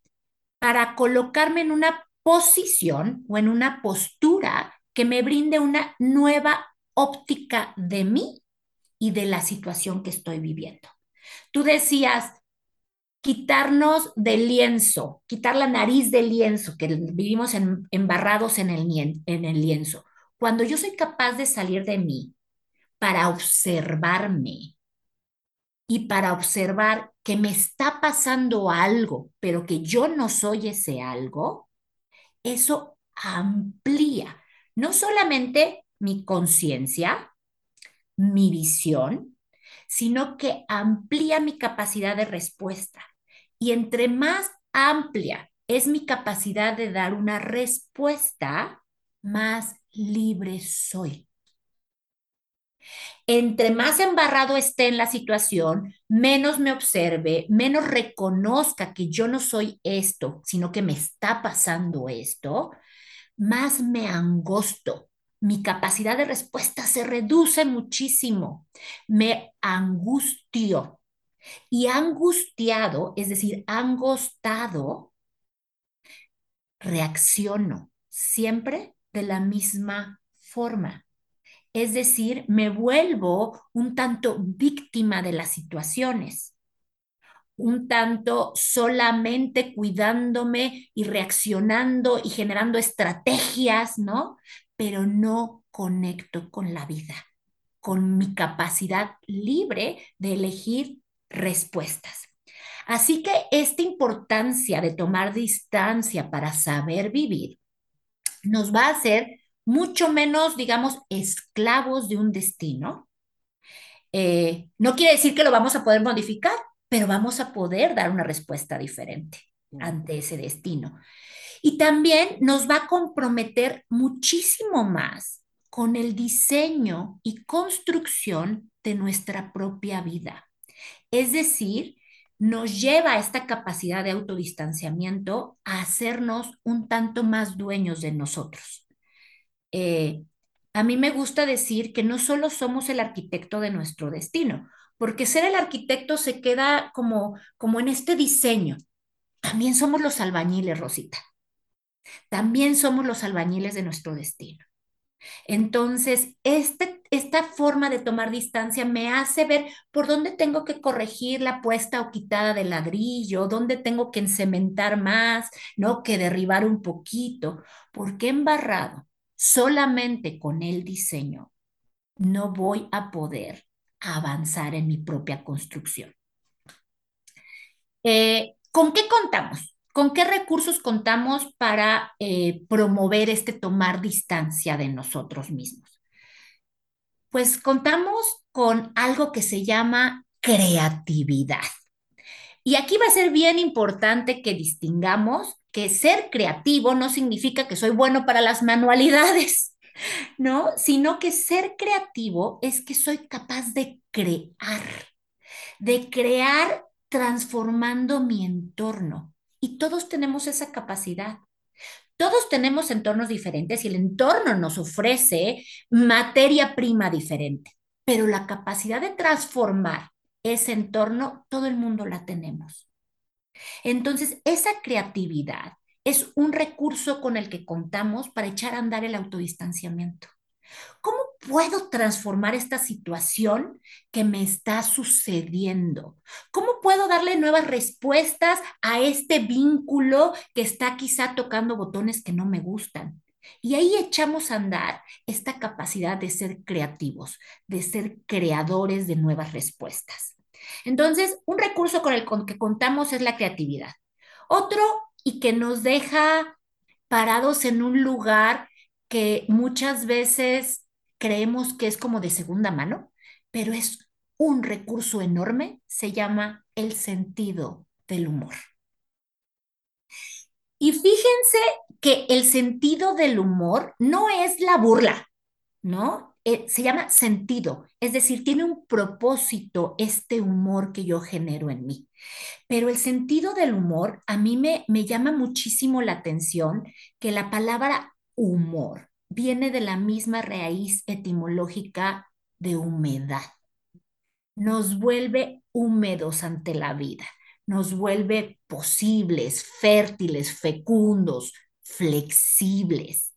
Para 0.59 0.95
colocarme 0.95 1.61
en 1.61 1.71
una 1.71 2.05
posición 2.23 3.25
o 3.27 3.37
en 3.37 3.47
una 3.47 3.81
postura 3.81 4.73
que 4.93 5.05
me 5.05 5.21
brinde 5.21 5.59
una 5.59 5.95
nueva 5.99 6.65
óptica 6.93 7.73
de 7.77 8.03
mí 8.03 8.41
y 8.99 9.11
de 9.11 9.25
la 9.25 9.41
situación 9.41 10.03
que 10.03 10.09
estoy 10.09 10.39
viviendo. 10.39 10.89
Tú 11.51 11.63
decías, 11.63 12.33
quitarnos 13.21 14.13
del 14.15 14.47
lienzo, 14.47 15.21
quitar 15.27 15.55
la 15.55 15.67
nariz 15.67 16.11
del 16.11 16.29
lienzo, 16.29 16.77
que 16.77 16.87
vivimos 16.87 17.53
embarrados 17.91 18.57
en 18.57 18.69
el, 18.69 19.21
en 19.25 19.45
el 19.45 19.61
lienzo. 19.61 20.05
Cuando 20.39 20.63
yo 20.63 20.77
soy 20.77 20.95
capaz 20.95 21.33
de 21.33 21.45
salir 21.45 21.83
de 21.83 21.97
mí 21.97 22.33
para 22.99 23.29
observarme, 23.29 24.76
y 25.87 26.07
para 26.07 26.33
observar 26.33 27.11
que 27.23 27.37
me 27.37 27.49
está 27.49 28.01
pasando 28.01 28.69
algo, 28.71 29.31
pero 29.39 29.65
que 29.65 29.81
yo 29.81 30.07
no 30.07 30.29
soy 30.29 30.67
ese 30.69 31.01
algo, 31.01 31.69
eso 32.43 32.97
amplía 33.15 34.37
no 34.75 34.93
solamente 34.93 35.85
mi 35.99 36.25
conciencia, 36.25 37.33
mi 38.17 38.49
visión, 38.51 39.37
sino 39.87 40.37
que 40.37 40.65
amplía 40.67 41.39
mi 41.39 41.57
capacidad 41.57 42.15
de 42.15 42.25
respuesta. 42.25 43.01
Y 43.59 43.71
entre 43.71 44.07
más 44.07 44.51
amplia 44.73 45.51
es 45.67 45.87
mi 45.87 46.05
capacidad 46.05 46.75
de 46.77 46.91
dar 46.91 47.13
una 47.13 47.39
respuesta, 47.39 48.83
más 49.21 49.75
libre 49.91 50.59
soy. 50.61 51.26
Entre 53.27 53.71
más 53.71 53.99
embarrado 53.99 54.57
esté 54.57 54.87
en 54.87 54.97
la 54.97 55.07
situación, 55.07 55.93
menos 56.07 56.59
me 56.59 56.71
observe, 56.71 57.45
menos 57.49 57.87
reconozca 57.87 58.93
que 58.93 59.09
yo 59.09 59.27
no 59.27 59.39
soy 59.39 59.79
esto, 59.83 60.41
sino 60.45 60.71
que 60.71 60.81
me 60.81 60.93
está 60.93 61.41
pasando 61.41 62.09
esto, 62.09 62.71
más 63.37 63.81
me 63.81 64.07
angosto. 64.07 65.09
Mi 65.39 65.61
capacidad 65.61 66.17
de 66.17 66.25
respuesta 66.25 66.83
se 66.83 67.03
reduce 67.03 67.65
muchísimo. 67.65 68.67
Me 69.07 69.51
angustio. 69.61 70.99
Y 71.69 71.87
angustiado, 71.87 73.13
es 73.15 73.29
decir, 73.29 73.63
angostado, 73.67 75.13
reacciono 76.79 77.91
siempre 78.09 78.95
de 79.13 79.23
la 79.23 79.39
misma 79.39 80.21
forma. 80.35 81.06
Es 81.77 81.93
decir, 81.93 82.43
me 82.47 82.71
vuelvo 82.71 83.61
un 83.71 83.93
tanto 83.93 84.37
víctima 84.39 85.21
de 85.21 85.31
las 85.31 85.51
situaciones, 85.51 86.55
un 87.55 87.87
tanto 87.87 88.51
solamente 88.55 89.75
cuidándome 89.75 90.89
y 90.95 91.03
reaccionando 91.03 92.19
y 92.23 92.29
generando 92.29 92.79
estrategias, 92.79 93.99
¿no? 93.99 94.37
Pero 94.75 95.05
no 95.05 95.65
conecto 95.69 96.49
con 96.49 96.73
la 96.73 96.87
vida, 96.87 97.13
con 97.79 98.17
mi 98.17 98.33
capacidad 98.33 99.11
libre 99.27 99.99
de 100.17 100.33
elegir 100.33 100.97
respuestas. 101.29 102.23
Así 102.87 103.21
que 103.21 103.33
esta 103.51 103.83
importancia 103.83 104.81
de 104.81 104.95
tomar 104.95 105.31
distancia 105.31 106.31
para 106.31 106.53
saber 106.53 107.11
vivir 107.11 107.59
nos 108.41 108.73
va 108.73 108.87
a 108.87 108.91
hacer 108.97 109.41
mucho 109.67 110.07
menos, 110.07 110.55
digamos, 110.55 110.99
esclavos 111.09 112.07
de 112.07 112.15
un 112.15 112.31
destino. 112.31 113.09
Eh, 114.13 114.69
no 114.77 114.95
quiere 114.95 115.11
decir 115.11 115.35
que 115.35 115.43
lo 115.43 115.51
vamos 115.51 115.75
a 115.75 115.83
poder 115.83 116.01
modificar, 116.01 116.53
pero 116.87 117.05
vamos 117.05 117.41
a 117.41 117.51
poder 117.51 117.93
dar 117.93 118.09
una 118.09 118.23
respuesta 118.23 118.77
diferente 118.77 119.41
ante 119.81 120.19
ese 120.19 120.37
destino. 120.37 120.97
Y 121.61 121.77
también 121.77 122.37
nos 122.39 122.69
va 122.69 122.77
a 122.77 122.87
comprometer 122.87 123.83
muchísimo 123.89 124.85
más 124.85 125.43
con 125.69 125.97
el 125.97 126.15
diseño 126.15 127.19
y 127.21 127.43
construcción 127.43 128.71
de 128.85 128.95
nuestra 128.95 129.51
propia 129.51 129.99
vida. 129.99 130.49
Es 131.11 131.33
decir, 131.33 131.97
nos 132.39 132.79
lleva 132.79 133.13
a 133.13 133.19
esta 133.19 133.45
capacidad 133.45 134.05
de 134.05 134.11
autodistanciamiento 134.11 135.57
a 135.65 135.81
hacernos 135.81 136.51
un 136.63 136.87
tanto 136.87 137.23
más 137.25 137.57
dueños 137.57 137.99
de 137.99 138.13
nosotros. 138.13 138.86
Eh, 139.71 140.23
a 140.73 140.83
mí 140.83 140.97
me 140.97 141.11
gusta 141.11 141.45
decir 141.45 141.93
que 141.93 142.03
no 142.03 142.19
solo 142.19 142.49
somos 142.49 142.89
el 142.89 142.99
arquitecto 142.99 143.59
de 143.59 143.71
nuestro 143.71 144.11
destino, 144.11 144.69
porque 144.97 145.25
ser 145.25 145.45
el 145.45 145.55
arquitecto 145.55 146.17
se 146.17 146.41
queda 146.41 146.91
como, 146.93 147.37
como 147.57 147.79
en 147.79 147.87
este 147.87 148.15
diseño. 148.15 148.77
También 149.41 149.75
somos 149.75 150.01
los 150.01 150.21
albañiles, 150.21 150.79
Rosita. 150.79 151.19
También 152.29 152.75
somos 152.75 153.05
los 153.05 153.23
albañiles 153.23 153.73
de 153.75 153.83
nuestro 153.83 154.15
destino. 154.15 154.65
Entonces, 155.47 156.35
este, 156.43 157.01
esta 157.11 157.43
forma 157.43 157.89
de 157.89 157.99
tomar 157.99 158.31
distancia 158.31 158.85
me 158.85 159.09
hace 159.13 159.45
ver 159.45 159.67
por 159.91 160.07
dónde 160.07 160.31
tengo 160.31 160.65
que 160.65 160.81
corregir 160.81 161.41
la 161.41 161.61
puesta 161.61 162.01
o 162.01 162.11
quitada 162.11 162.53
del 162.55 162.71
ladrillo, 162.71 163.47
dónde 163.47 163.77
tengo 163.77 164.11
que 164.11 164.21
encementar 164.21 165.01
más, 165.01 165.49
¿no? 165.77 166.03
Que 166.03 166.19
derribar 166.19 166.65
un 166.65 166.81
poquito, 166.83 167.63
porque 167.93 168.29
embarrado 168.29 169.06
solamente 169.37 170.39
con 170.39 170.63
el 170.63 170.83
diseño 170.83 171.53
no 172.17 172.51
voy 172.51 172.89
a 172.91 173.11
poder 173.11 173.65
avanzar 173.99 174.75
en 174.75 174.87
mi 174.87 174.97
propia 174.97 175.43
construcción. 175.43 176.13
Eh, 178.03 178.55
¿Con 178.71 178.93
qué 178.93 179.07
contamos? 179.07 179.75
¿Con 179.93 180.13
qué 180.13 180.23
recursos 180.25 180.79
contamos 180.79 181.53
para 181.57 182.13
eh, 182.19 182.61
promover 182.67 183.29
este 183.29 183.53
tomar 183.53 184.01
distancia 184.01 184.77
de 184.77 184.89
nosotros 184.89 185.49
mismos? 185.51 185.99
Pues 187.29 187.59
contamos 187.59 188.43
con 188.51 188.91
algo 188.95 189.31
que 189.31 189.41
se 189.41 189.63
llama 189.63 190.25
creatividad. 190.41 191.65
Y 192.63 192.75
aquí 192.75 192.97
va 192.97 193.05
a 193.07 193.11
ser 193.11 193.31
bien 193.31 193.59
importante 193.59 194.41
que 194.41 194.53
distingamos 194.53 195.56
que 195.71 195.89
ser 195.89 196.29
creativo 196.31 196.95
no 196.95 197.09
significa 197.09 197.67
que 197.67 197.75
soy 197.75 197.91
bueno 197.91 198.25
para 198.25 198.41
las 198.41 198.63
manualidades, 198.63 199.75
¿no? 200.37 200.71
Sino 200.77 201.19
que 201.19 201.31
ser 201.31 201.75
creativo 201.77 202.59
es 202.61 202.83
que 202.83 202.93
soy 202.93 203.27
capaz 203.27 203.73
de 203.73 203.99
crear, 204.11 204.83
de 205.79 206.09
crear 206.09 206.85
transformando 207.09 208.19
mi 208.19 208.45
entorno, 208.45 209.33
y 209.59 209.77
todos 209.77 210.09
tenemos 210.09 210.47
esa 210.47 210.71
capacidad. 210.71 211.39
Todos 212.17 212.49
tenemos 212.49 212.89
entornos 212.89 213.27
diferentes 213.27 213.85
y 213.85 213.89
el 213.89 213.95
entorno 213.95 214.55
nos 214.55 214.77
ofrece 214.77 215.63
materia 215.89 216.75
prima 216.75 217.09
diferente, 217.09 217.71
pero 218.05 218.25
la 218.27 218.47
capacidad 218.47 219.01
de 219.01 219.11
transformar 219.11 220.09
ese 220.43 220.71
entorno, 220.71 221.45
todo 221.49 221.67
el 221.67 221.75
mundo 221.75 222.05
la 222.05 222.25
tenemos. 222.25 222.86
Entonces, 223.83 224.41
esa 224.45 224.69
creatividad 224.83 225.73
es 226.03 226.31
un 226.35 226.53
recurso 226.53 227.21
con 227.21 227.37
el 227.37 227.49
que 227.49 227.65
contamos 227.65 228.29
para 228.29 228.47
echar 228.47 228.73
a 228.75 228.79
andar 228.79 229.03
el 229.03 229.15
autodistanciamiento. 229.15 230.27
¿Cómo 231.01 231.17
puedo 231.39 231.89
transformar 231.89 232.55
esta 232.55 232.77
situación 232.77 233.81
que 234.11 234.23
me 234.23 234.41
está 234.41 234.83
sucediendo? 234.83 236.17
¿Cómo 236.51 236.79
puedo 236.81 237.07
darle 237.07 237.37
nuevas 237.37 237.67
respuestas 237.67 238.59
a 238.81 239.01
este 239.01 239.39
vínculo 239.39 240.33
que 240.53 240.61
está 240.61 240.97
quizá 240.97 241.35
tocando 241.35 241.77
botones 241.77 242.23
que 242.23 242.33
no 242.33 242.45
me 242.45 242.59
gustan? 242.59 243.21
Y 243.61 243.75
ahí 243.75 243.95
echamos 243.95 244.51
a 244.51 244.55
andar 244.55 245.01
esta 245.25 245.59
capacidad 245.59 246.17
de 246.17 246.29
ser 246.29 246.63
creativos, 246.63 247.39
de 247.67 247.81
ser 247.81 248.17
creadores 248.25 249.07
de 249.07 249.15
nuevas 249.15 249.53
respuestas. 249.53 250.36
Entonces, 250.85 251.39
un 251.45 251.57
recurso 251.57 252.01
con 252.01 252.13
el 252.13 252.25
que 252.45 252.57
contamos 252.57 253.13
es 253.13 253.21
la 253.21 253.37
creatividad. 253.37 253.91
Otro, 254.49 254.81
y 255.23 255.39
que 255.39 255.53
nos 255.53 255.83
deja 255.83 256.57
parados 257.07 257.65
en 257.65 257.81
un 257.83 258.01
lugar 258.03 258.69
que 259.09 259.45
muchas 259.49 260.05
veces 260.05 260.87
creemos 261.17 261.73
que 261.73 261.87
es 261.87 261.97
como 261.97 262.19
de 262.19 262.29
segunda 262.29 262.71
mano, 262.71 263.11
pero 263.51 263.73
es 263.73 264.07
un 264.37 264.63
recurso 264.63 265.21
enorme, 265.21 265.81
se 265.87 266.11
llama 266.11 266.65
el 266.75 266.93
sentido 266.93 267.85
del 268.07 268.27
humor. 268.27 268.55
Y 270.79 270.93
fíjense 270.93 271.57
que 271.99 272.25
el 272.29 272.43
sentido 272.43 273.15
del 273.15 273.39
humor 273.39 273.95
no 273.99 274.29
es 274.29 274.59
la 274.59 274.77
burla, 274.77 275.27
¿no? 275.81 276.26
Eh, 276.49 276.63
se 276.69 276.81
llama 276.81 277.09
sentido, 277.09 277.85
es 277.99 278.13
decir, 278.13 278.45
tiene 278.45 278.63
un 278.63 278.85
propósito 278.87 279.95
este 279.97 280.39
humor 280.39 280.93
que 280.93 281.03
yo 281.03 281.19
genero 281.19 281.69
en 281.69 281.85
mí. 281.85 282.07
Pero 282.67 282.89
el 282.89 282.97
sentido 282.97 283.53
del 283.53 283.73
humor 283.73 284.23
a 284.27 284.37
mí 284.37 284.55
me, 284.57 284.85
me 284.87 285.05
llama 285.05 285.33
muchísimo 285.33 286.01
la 286.01 286.13
atención 286.13 286.85
que 287.19 287.31
la 287.33 287.49
palabra 287.51 288.13
humor 288.35 289.09
viene 289.29 289.71
de 289.71 289.81
la 289.81 289.97
misma 289.97 290.41
raíz 290.41 291.03
etimológica 291.07 292.27
de 292.59 292.77
humedad. 292.77 293.41
Nos 294.55 294.99
vuelve 294.99 295.63
húmedos 295.71 296.43
ante 296.43 296.73
la 296.73 296.93
vida, 296.93 297.25
nos 297.67 297.93
vuelve 297.95 298.59
posibles, 298.67 299.65
fértiles, 299.81 300.59
fecundos, 300.59 301.53
flexibles. 301.81 303.33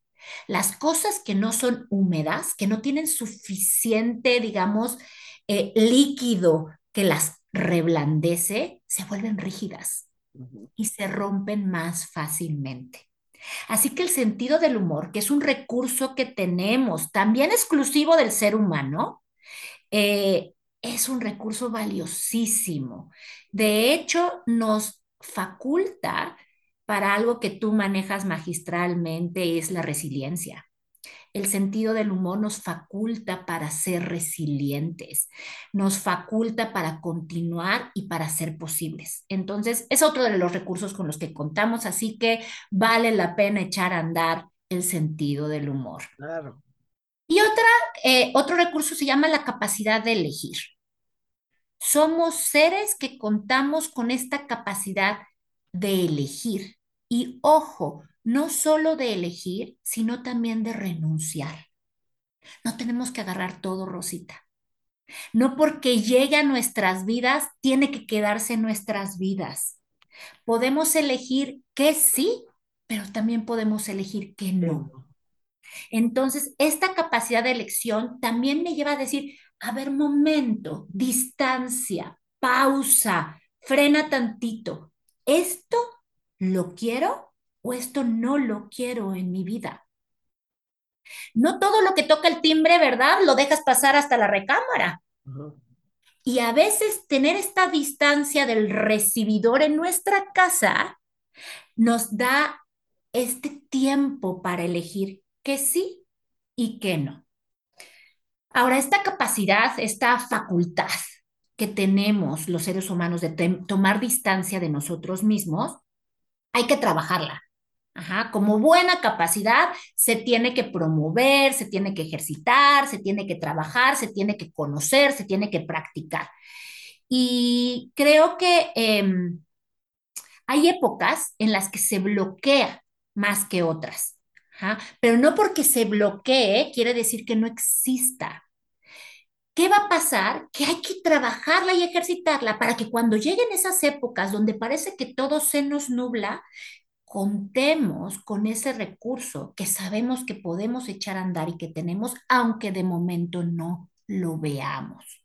Las 0.46 0.76
cosas 0.76 1.20
que 1.24 1.34
no 1.34 1.52
son 1.52 1.86
húmedas, 1.90 2.54
que 2.54 2.66
no 2.66 2.80
tienen 2.80 3.06
suficiente, 3.06 4.40
digamos, 4.40 4.98
eh, 5.48 5.72
líquido 5.74 6.68
que 6.92 7.04
las 7.04 7.42
reblandece, 7.52 8.82
se 8.86 9.04
vuelven 9.04 9.38
rígidas 9.38 10.08
y 10.76 10.86
se 10.86 11.08
rompen 11.08 11.68
más 11.70 12.10
fácilmente. 12.10 13.08
Así 13.68 13.90
que 13.90 14.02
el 14.02 14.10
sentido 14.10 14.58
del 14.58 14.76
humor, 14.76 15.12
que 15.12 15.18
es 15.20 15.30
un 15.30 15.40
recurso 15.40 16.14
que 16.14 16.26
tenemos 16.26 17.10
también 17.10 17.50
exclusivo 17.52 18.16
del 18.16 18.32
ser 18.32 18.54
humano, 18.54 19.22
eh, 19.90 20.54
es 20.82 21.08
un 21.08 21.20
recurso 21.20 21.70
valiosísimo. 21.70 23.10
De 23.50 23.92
hecho, 23.94 24.42
nos 24.46 25.02
faculta 25.20 26.36
para 26.90 27.14
algo 27.14 27.38
que 27.38 27.50
tú 27.50 27.72
manejas 27.72 28.24
magistralmente, 28.24 29.58
es 29.58 29.70
la 29.70 29.80
resiliencia. 29.80 30.66
el 31.32 31.46
sentido 31.46 31.94
del 31.94 32.10
humor 32.10 32.40
nos 32.40 32.60
faculta 32.60 33.46
para 33.46 33.70
ser 33.70 34.08
resilientes, 34.08 35.28
nos 35.72 36.00
faculta 36.00 36.72
para 36.72 37.00
continuar 37.00 37.92
y 37.94 38.08
para 38.08 38.28
ser 38.28 38.58
posibles. 38.58 39.24
Entonces, 39.28 39.86
es 39.88 40.02
otro 40.02 40.24
de 40.24 40.36
los 40.36 40.52
recursos 40.52 40.92
con 40.92 41.06
los 41.06 41.16
que 41.16 41.32
contamos, 41.32 41.86
así 41.86 42.18
que 42.18 42.44
vale 42.72 43.12
la 43.12 43.36
pena 43.36 43.60
echar 43.60 43.92
a 43.92 44.00
andar 44.00 44.46
el 44.68 44.82
sentido 44.82 45.46
del 45.46 45.68
humor. 45.68 46.02
Claro. 46.16 46.60
Y 47.28 47.38
otra, 47.38 47.70
eh, 48.02 48.32
otro 48.34 48.56
recurso 48.56 48.96
se 48.96 49.04
llama 49.04 49.28
la 49.28 49.44
capacidad 49.44 50.02
de 50.02 50.14
elegir. 50.14 50.56
Somos 51.78 52.34
seres 52.34 52.96
que 52.98 53.16
contamos 53.16 53.88
con 53.88 54.10
esta 54.10 54.48
capacidad 54.48 55.18
de 55.72 56.06
elegir. 56.06 56.79
Y 57.12 57.40
ojo, 57.42 58.04
no 58.22 58.48
solo 58.48 58.94
de 58.96 59.12
elegir, 59.12 59.76
sino 59.82 60.22
también 60.22 60.62
de 60.62 60.72
renunciar. 60.72 61.66
No 62.64 62.76
tenemos 62.76 63.10
que 63.10 63.20
agarrar 63.20 63.60
todo, 63.60 63.84
Rosita. 63.84 64.46
No 65.32 65.56
porque 65.56 66.00
llegue 66.00 66.36
a 66.36 66.44
nuestras 66.44 67.04
vidas, 67.04 67.48
tiene 67.60 67.90
que 67.90 68.06
quedarse 68.06 68.54
en 68.54 68.62
nuestras 68.62 69.18
vidas. 69.18 69.80
Podemos 70.44 70.94
elegir 70.94 71.62
que 71.74 71.94
sí, 71.94 72.44
pero 72.86 73.10
también 73.10 73.44
podemos 73.44 73.88
elegir 73.88 74.36
que 74.36 74.52
no. 74.52 75.08
Entonces, 75.90 76.54
esta 76.58 76.94
capacidad 76.94 77.42
de 77.42 77.50
elección 77.50 78.20
también 78.20 78.62
me 78.62 78.74
lleva 78.76 78.92
a 78.92 78.96
decir, 78.96 79.36
a 79.58 79.72
ver, 79.72 79.90
momento, 79.90 80.86
distancia, 80.90 82.20
pausa, 82.38 83.40
frena 83.60 84.08
tantito. 84.08 84.92
¿Esto 85.26 85.76
lo 86.40 86.74
quiero 86.74 87.32
o 87.62 87.72
esto 87.72 88.02
no 88.02 88.38
lo 88.38 88.68
quiero 88.68 89.14
en 89.14 89.30
mi 89.30 89.44
vida? 89.44 89.86
No 91.34 91.60
todo 91.60 91.82
lo 91.82 91.94
que 91.94 92.02
toca 92.02 92.26
el 92.26 92.40
timbre, 92.40 92.78
¿verdad? 92.78 93.18
Lo 93.24 93.36
dejas 93.36 93.62
pasar 93.62 93.94
hasta 93.94 94.16
la 94.16 94.26
recámara. 94.26 95.02
Y 96.24 96.40
a 96.40 96.52
veces 96.52 97.06
tener 97.06 97.36
esta 97.36 97.68
distancia 97.68 98.46
del 98.46 98.70
recibidor 98.70 99.62
en 99.62 99.76
nuestra 99.76 100.32
casa 100.32 101.00
nos 101.76 102.16
da 102.16 102.60
este 103.12 103.62
tiempo 103.70 104.42
para 104.42 104.64
elegir 104.64 105.22
que 105.42 105.58
sí 105.58 106.04
y 106.56 106.78
que 106.78 106.98
no. 106.98 107.24
Ahora, 108.50 108.78
esta 108.78 109.02
capacidad, 109.02 109.78
esta 109.78 110.18
facultad 110.18 110.90
que 111.56 111.66
tenemos 111.66 112.48
los 112.48 112.62
seres 112.64 112.90
humanos 112.90 113.20
de 113.20 113.30
tomar 113.66 114.00
distancia 114.00 114.60
de 114.60 114.68
nosotros 114.68 115.22
mismos, 115.22 115.78
hay 116.52 116.66
que 116.66 116.76
trabajarla. 116.76 117.42
Como 118.32 118.58
buena 118.58 119.00
capacidad 119.00 119.70
se 119.94 120.16
tiene 120.16 120.54
que 120.54 120.64
promover, 120.64 121.52
se 121.52 121.66
tiene 121.66 121.92
que 121.92 122.02
ejercitar, 122.02 122.86
se 122.88 122.98
tiene 122.98 123.26
que 123.26 123.34
trabajar, 123.34 123.96
se 123.96 124.08
tiene 124.08 124.36
que 124.36 124.52
conocer, 124.52 125.12
se 125.12 125.24
tiene 125.24 125.50
que 125.50 125.60
practicar. 125.60 126.28
Y 127.08 127.92
creo 127.94 128.38
que 128.38 128.70
em, 128.74 129.40
hay 130.46 130.68
épocas 130.68 131.34
en 131.38 131.52
las 131.52 131.68
que 131.68 131.78
se 131.78 131.98
bloquea 131.98 132.82
más 133.14 133.44
que 133.44 133.62
otras. 133.62 134.16
Pero 135.00 135.16
no 135.18 135.34
porque 135.34 135.64
se 135.64 135.84
bloquee 135.84 136.70
quiere 136.74 136.94
decir 136.94 137.24
que 137.24 137.36
no 137.36 137.46
exista. 137.46 138.42
¿Qué 139.54 139.68
va 139.68 139.76
a 139.76 139.88
pasar? 139.88 140.48
Que 140.52 140.64
hay 140.64 140.80
que 140.80 141.00
trabajarla 141.02 141.74
y 141.74 141.82
ejercitarla 141.82 142.58
para 142.58 142.76
que 142.76 142.90
cuando 142.90 143.16
lleguen 143.16 143.48
esas 143.52 143.82
épocas 143.82 144.32
donde 144.32 144.54
parece 144.54 144.96
que 144.96 145.12
todo 145.14 145.40
se 145.40 145.62
nos 145.62 145.90
nubla, 145.90 146.42
contemos 147.04 148.18
con 148.20 148.46
ese 148.46 148.72
recurso 148.72 149.52
que 149.56 149.66
sabemos 149.66 150.24
que 150.24 150.34
podemos 150.34 150.88
echar 150.88 151.16
a 151.16 151.22
andar 151.22 151.48
y 151.48 151.56
que 151.56 151.68
tenemos, 151.68 152.14
aunque 152.28 152.72
de 152.72 152.84
momento 152.84 153.42
no 153.42 153.90
lo 154.06 154.38
veamos. 154.38 155.24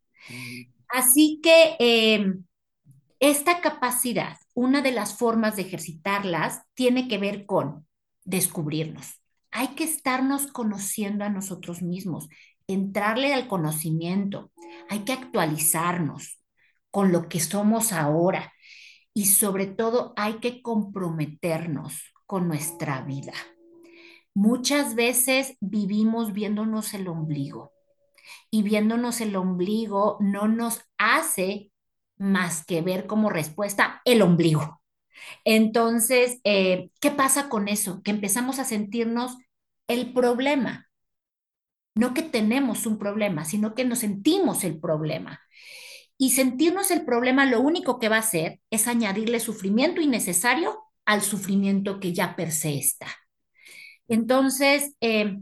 Así 0.90 1.40
que 1.44 1.76
em, 1.80 2.46
esta 3.20 3.62
capacidad, 3.62 4.38
una 4.54 4.82
de 4.82 4.92
las 4.92 5.18
formas 5.18 5.56
de 5.56 5.64
ejercitarlas, 5.64 6.62
tiene 6.74 7.08
que 7.08 7.20
ver 7.20 7.46
con 7.46 7.88
descubrirnos 8.24 9.20
hay 9.56 9.70
que 9.70 9.86
estarnos 9.86 10.48
conociendo 10.48 11.24
a 11.24 11.30
nosotros 11.30 11.82
mismos, 11.82 12.28
entrarle 12.68 13.34
al 13.34 13.48
conocimiento, 13.48 14.52
hay 14.90 15.00
que 15.00 15.14
actualizarnos 15.14 16.40
con 16.92 17.12
lo 17.12 17.28
que 17.28 17.40
somos 17.40 17.92
ahora 17.92 18.54
y 19.14 19.26
sobre 19.26 19.66
todo 19.68 20.14
hay 20.18 20.36
que 20.36 20.62
comprometernos 20.62 22.14
con 22.26 22.48
nuestra 22.48 23.02
vida. 23.02 23.34
Muchas 24.34 24.96
veces 24.96 25.56
vivimos 25.62 26.34
viéndonos 26.34 26.94
el 26.94 27.08
ombligo 27.08 27.72
y 28.52 28.64
viéndonos 28.64 29.22
el 29.22 29.36
ombligo 29.36 30.18
no 30.20 30.48
nos 30.48 30.82
hace 30.98 31.72
más 32.18 32.66
que 32.66 32.82
ver 32.82 33.08
como 33.08 33.30
respuesta 33.30 34.02
el 34.06 34.22
ombligo. 34.22 34.82
Entonces, 35.46 36.40
eh, 36.44 36.90
¿qué 37.00 37.12
pasa 37.12 37.50
con 37.50 37.68
eso? 37.68 38.02
Que 38.04 38.12
empezamos 38.12 38.60
a 38.60 38.66
sentirnos 38.66 39.38
el 39.88 40.14
problema. 40.14 40.85
No 41.96 42.14
que 42.14 42.24
tenemos 42.24 42.86
un 42.86 42.98
problema, 42.98 43.46
sino 43.46 43.74
que 43.74 43.86
nos 43.86 44.00
sentimos 44.00 44.64
el 44.64 44.80
problema. 44.80 45.42
Y 46.18 46.32
sentirnos 46.32 46.92
el 46.92 47.06
problema 47.06 47.46
lo 47.46 47.62
único 47.62 48.00
que 48.00 48.10
va 48.10 48.18
a 48.18 48.20
hacer 48.20 48.60
es 48.70 48.88
añadirle 48.88 49.40
sufrimiento 49.40 50.02
innecesario 50.02 50.78
al 51.06 51.22
sufrimiento 51.22 52.00
que 52.00 52.14
ya 52.14 52.36
per 52.36 52.52
se 52.52 52.78
está. 52.78 53.08
Entonces, 54.08 54.94
eh, 55.02 55.38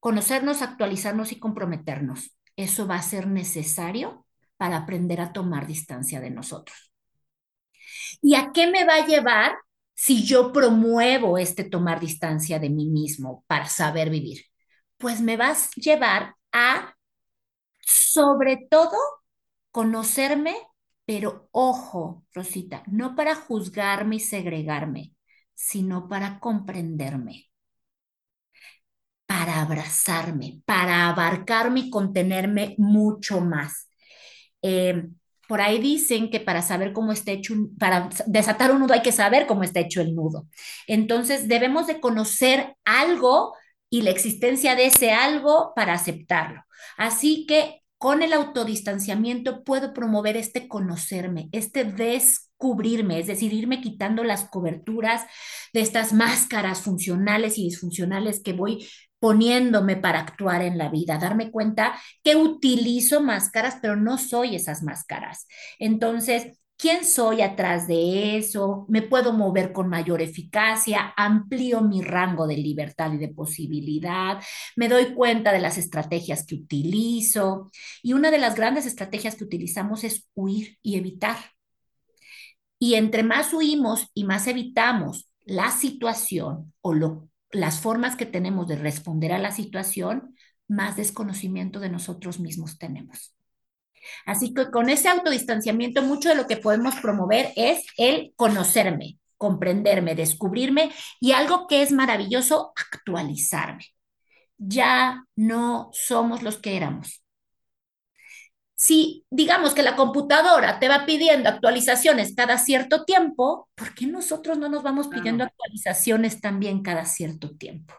conocernos, 0.00 0.62
actualizarnos 0.62 1.32
y 1.32 1.38
comprometernos, 1.38 2.36
eso 2.56 2.86
va 2.86 2.96
a 2.96 3.02
ser 3.02 3.26
necesario 3.26 4.26
para 4.56 4.78
aprender 4.78 5.20
a 5.20 5.32
tomar 5.32 5.66
distancia 5.66 6.20
de 6.20 6.30
nosotros. 6.30 6.92
¿Y 8.22 8.34
a 8.34 8.52
qué 8.52 8.70
me 8.70 8.84
va 8.84 8.96
a 8.96 9.06
llevar 9.06 9.52
si 9.94 10.24
yo 10.24 10.52
promuevo 10.52 11.38
este 11.38 11.64
tomar 11.64 12.00
distancia 12.00 12.58
de 12.58 12.70
mí 12.70 12.86
mismo 12.86 13.44
para 13.46 13.66
saber 13.66 14.10
vivir? 14.10 14.49
Pues 15.00 15.20
me 15.20 15.36
vas 15.36 15.66
a 15.76 15.80
llevar 15.80 16.36
a, 16.52 16.94
sobre 17.80 18.58
todo, 18.70 18.96
conocerme, 19.72 20.56
pero 21.06 21.48
ojo, 21.52 22.24
Rosita, 22.34 22.82
no 22.88 23.16
para 23.16 23.34
juzgarme 23.36 24.16
y 24.16 24.20
segregarme, 24.20 25.14
sino 25.54 26.08
para 26.08 26.40
comprenderme, 26.40 27.50
para 29.26 29.62
abrazarme, 29.62 30.60
para 30.66 31.08
abarcarme 31.08 31.80
y 31.80 31.90
contenerme 31.90 32.74
mucho 32.78 33.40
más. 33.40 33.88
Eh, 34.62 35.08
por 35.48 35.60
ahí 35.60 35.78
dicen 35.80 36.30
que 36.30 36.40
para 36.40 36.62
saber 36.62 36.92
cómo 36.92 37.12
está 37.12 37.32
hecho, 37.32 37.54
para 37.78 38.08
desatar 38.26 38.72
un 38.72 38.80
nudo 38.80 38.94
hay 38.94 39.02
que 39.02 39.12
saber 39.12 39.46
cómo 39.46 39.64
está 39.64 39.80
hecho 39.80 40.00
el 40.00 40.14
nudo. 40.14 40.48
Entonces 40.86 41.48
debemos 41.48 41.86
de 41.88 42.00
conocer 42.00 42.76
algo 42.84 43.54
y 43.90 44.02
la 44.02 44.10
existencia 44.10 44.76
de 44.76 44.86
ese 44.86 45.10
algo 45.10 45.72
para 45.74 45.94
aceptarlo. 45.94 46.62
Así 46.96 47.44
que 47.46 47.82
con 47.98 48.22
el 48.22 48.32
autodistanciamiento 48.32 49.62
puedo 49.62 49.92
promover 49.92 50.36
este 50.38 50.68
conocerme, 50.68 51.50
este 51.52 51.84
descubrirme, 51.84 53.18
es 53.18 53.26
decir, 53.26 53.52
irme 53.52 53.82
quitando 53.82 54.24
las 54.24 54.48
coberturas 54.48 55.26
de 55.74 55.82
estas 55.82 56.14
máscaras 56.14 56.80
funcionales 56.80 57.58
y 57.58 57.64
disfuncionales 57.64 58.42
que 58.42 58.54
voy 58.54 58.88
poniéndome 59.18 59.96
para 59.96 60.20
actuar 60.20 60.62
en 60.62 60.78
la 60.78 60.88
vida, 60.88 61.18
darme 61.18 61.50
cuenta 61.50 62.00
que 62.24 62.36
utilizo 62.36 63.20
máscaras, 63.20 63.76
pero 63.82 63.96
no 63.96 64.16
soy 64.16 64.56
esas 64.56 64.82
máscaras. 64.82 65.46
Entonces, 65.78 66.58
¿quién 66.80 67.04
soy 67.04 67.42
atrás 67.42 67.86
de 67.86 68.38
eso? 68.38 68.86
¿Me 68.88 69.02
puedo 69.02 69.32
mover 69.32 69.72
con 69.72 69.88
mayor 69.88 70.22
eficacia? 70.22 71.12
¿Amplío 71.16 71.82
mi 71.82 72.00
rango 72.02 72.46
de 72.46 72.56
libertad 72.56 73.12
y 73.12 73.18
de 73.18 73.28
posibilidad? 73.28 74.42
¿Me 74.76 74.88
doy 74.88 75.14
cuenta 75.14 75.52
de 75.52 75.60
las 75.60 75.76
estrategias 75.76 76.46
que 76.46 76.54
utilizo? 76.54 77.70
Y 78.02 78.14
una 78.14 78.30
de 78.30 78.38
las 78.38 78.54
grandes 78.54 78.86
estrategias 78.86 79.36
que 79.36 79.44
utilizamos 79.44 80.04
es 80.04 80.28
huir 80.34 80.78
y 80.82 80.96
evitar. 80.96 81.36
Y 82.78 82.94
entre 82.94 83.22
más 83.22 83.52
huimos 83.52 84.08
y 84.14 84.24
más 84.24 84.46
evitamos 84.46 85.30
la 85.44 85.70
situación 85.70 86.72
o 86.80 86.94
las 87.52 87.80
formas 87.80 88.16
que 88.16 88.26
tenemos 88.26 88.68
de 88.68 88.76
responder 88.76 89.32
a 89.32 89.38
la 89.38 89.50
situación, 89.50 90.34
más 90.66 90.96
desconocimiento 90.96 91.78
de 91.78 91.90
nosotros 91.90 92.40
mismos 92.40 92.78
tenemos. 92.78 93.34
Así 94.26 94.54
que 94.54 94.70
con 94.70 94.88
ese 94.88 95.08
autodistanciamiento, 95.08 96.02
mucho 96.02 96.28
de 96.28 96.34
lo 96.34 96.46
que 96.46 96.56
podemos 96.56 96.96
promover 96.96 97.52
es 97.56 97.84
el 97.96 98.32
conocerme, 98.36 99.18
comprenderme, 99.36 100.14
descubrirme 100.14 100.92
y 101.20 101.32
algo 101.32 101.66
que 101.66 101.82
es 101.82 101.92
maravilloso, 101.92 102.72
actualizarme. 102.76 103.84
Ya 104.58 105.24
no 105.36 105.90
somos 105.92 106.42
los 106.42 106.58
que 106.58 106.76
éramos 106.76 107.22
si 108.80 109.26
digamos 109.28 109.74
que 109.74 109.82
la 109.82 109.94
computadora 109.94 110.78
te 110.78 110.88
va 110.88 111.04
pidiendo 111.04 111.50
actualizaciones 111.50 112.34
cada 112.34 112.56
cierto 112.56 113.04
tiempo, 113.04 113.68
¿por 113.74 113.94
qué 113.94 114.06
nosotros 114.06 114.56
no 114.56 114.70
nos 114.70 114.82
vamos 114.82 115.08
pidiendo 115.08 115.44
actualizaciones 115.44 116.40
también 116.40 116.82
cada 116.82 117.04
cierto 117.04 117.50
tiempo? 117.58 117.92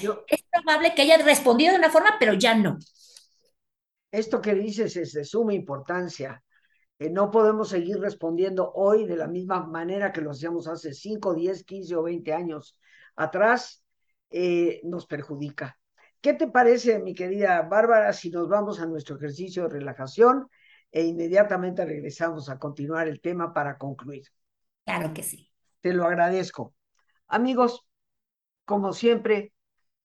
Yo, 0.00 0.24
Es 0.28 0.44
probable 0.52 0.94
que 0.94 1.02
haya 1.02 1.18
respondido 1.18 1.72
de 1.72 1.80
una 1.80 1.90
forma, 1.90 2.14
pero 2.20 2.34
ya 2.34 2.54
no. 2.54 2.78
Esto 4.18 4.40
que 4.40 4.54
dices 4.54 4.96
es 4.96 5.12
de 5.12 5.24
suma 5.24 5.54
importancia. 5.54 6.42
Eh, 6.98 7.10
no 7.10 7.30
podemos 7.30 7.68
seguir 7.68 7.98
respondiendo 7.98 8.70
hoy 8.72 9.06
de 9.06 9.16
la 9.16 9.26
misma 9.26 9.66
manera 9.66 10.12
que 10.12 10.20
lo 10.20 10.30
hacíamos 10.30 10.68
hace 10.68 10.94
5, 10.94 11.34
10, 11.34 11.64
15 11.64 11.96
o 11.96 12.02
20 12.04 12.32
años 12.32 12.78
atrás. 13.16 13.84
Eh, 14.30 14.80
nos 14.84 15.06
perjudica. 15.06 15.78
¿Qué 16.20 16.32
te 16.32 16.48
parece, 16.48 16.98
mi 16.98 17.14
querida 17.14 17.62
Bárbara, 17.62 18.12
si 18.12 18.30
nos 18.30 18.48
vamos 18.48 18.80
a 18.80 18.86
nuestro 18.86 19.16
ejercicio 19.16 19.64
de 19.64 19.68
relajación 19.68 20.48
e 20.90 21.04
inmediatamente 21.04 21.84
regresamos 21.84 22.48
a 22.48 22.58
continuar 22.58 23.08
el 23.08 23.20
tema 23.20 23.52
para 23.52 23.78
concluir? 23.78 24.24
Claro 24.84 25.12
que 25.12 25.22
sí. 25.22 25.50
Te 25.80 25.92
lo 25.92 26.04
agradezco. 26.04 26.74
Amigos, 27.28 27.86
como 28.64 28.92
siempre, 28.92 29.52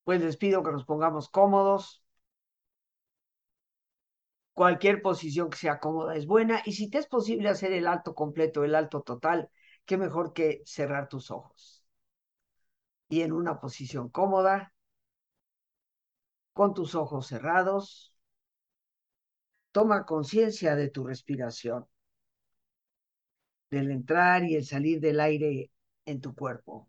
pues 0.04 0.22
les 0.22 0.38
pido 0.38 0.62
que 0.64 0.72
nos 0.72 0.86
pongamos 0.86 1.30
cómodos. 1.30 2.04
Cualquier 4.60 5.02
posición 5.02 5.50
que 5.50 5.58
sea 5.58 5.80
cómoda 5.80 6.16
es 6.18 6.26
buena. 6.28 6.62
Y 6.66 6.74
si 6.74 6.90
te 6.90 6.98
es 6.98 7.08
posible 7.08 7.48
hacer 7.48 7.72
el 7.72 7.88
alto 7.88 8.14
completo, 8.14 8.66
el 8.66 8.76
alto 8.76 9.02
total, 9.02 9.50
qué 9.86 9.98
mejor 9.98 10.34
que 10.34 10.62
cerrar 10.66 11.08
tus 11.08 11.32
ojos. 11.32 11.86
Y 13.08 13.22
en 13.22 13.32
una 13.32 13.62
posición 13.62 14.10
cómoda, 14.10 14.74
con 16.52 16.74
tus 16.74 16.94
ojos 16.94 17.28
cerrados, 17.28 18.14
toma 19.72 20.06
conciencia 20.06 20.76
de 20.76 20.90
tu 20.90 21.06
respiración, 21.06 21.88
del 23.72 23.92
entrar 23.92 24.44
y 24.44 24.56
el 24.56 24.66
salir 24.66 25.00
del 25.00 25.22
aire 25.22 25.72
en 26.06 26.20
tu 26.20 26.36
cuerpo. 26.36 26.89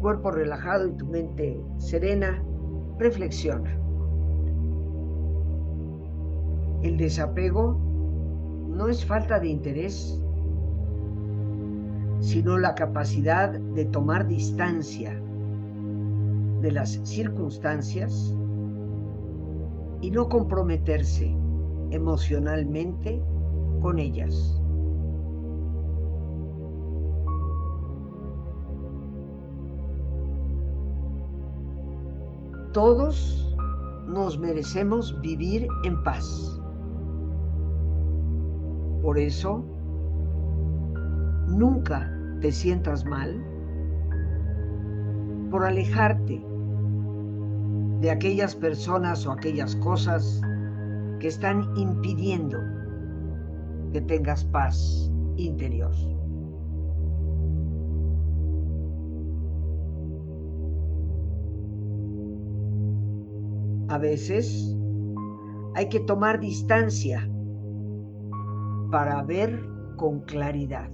Cuerpo 0.00 0.30
relajado 0.30 0.88
y 0.88 0.92
tu 0.92 1.06
mente 1.06 1.60
serena, 1.78 2.42
reflexiona. 2.98 3.76
El 6.82 6.96
desapego 6.96 7.78
no 8.68 8.88
es 8.88 9.04
falta 9.04 9.38
de 9.38 9.48
interés, 9.48 10.20
sino 12.20 12.58
la 12.58 12.74
capacidad 12.74 13.50
de 13.50 13.84
tomar 13.86 14.26
distancia 14.26 15.20
de 16.60 16.72
las 16.72 17.00
circunstancias 17.04 18.34
y 20.00 20.10
no 20.10 20.28
comprometerse 20.28 21.34
emocionalmente 21.90 23.22
con 23.80 23.98
ellas. 23.98 24.59
Todos 32.72 33.56
nos 34.06 34.38
merecemos 34.38 35.20
vivir 35.20 35.66
en 35.84 36.02
paz. 36.04 36.60
Por 39.02 39.18
eso, 39.18 39.64
nunca 41.48 42.08
te 42.40 42.52
sientas 42.52 43.04
mal 43.04 43.44
por 45.50 45.64
alejarte 45.64 46.44
de 48.00 48.10
aquellas 48.10 48.54
personas 48.54 49.26
o 49.26 49.32
aquellas 49.32 49.74
cosas 49.76 50.40
que 51.18 51.26
están 51.26 51.76
impidiendo 51.76 52.58
que 53.92 54.00
tengas 54.00 54.44
paz 54.44 55.10
interior. 55.36 55.92
A 63.90 63.98
veces 63.98 64.72
hay 65.74 65.88
que 65.88 65.98
tomar 65.98 66.38
distancia 66.38 67.28
para 68.92 69.20
ver 69.24 69.60
con 69.96 70.20
claridad. 70.20 70.88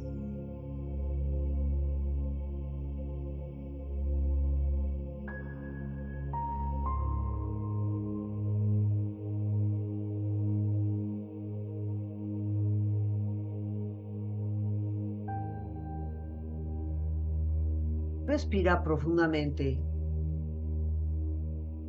Respira 18.24 18.82
profundamente 18.82 19.82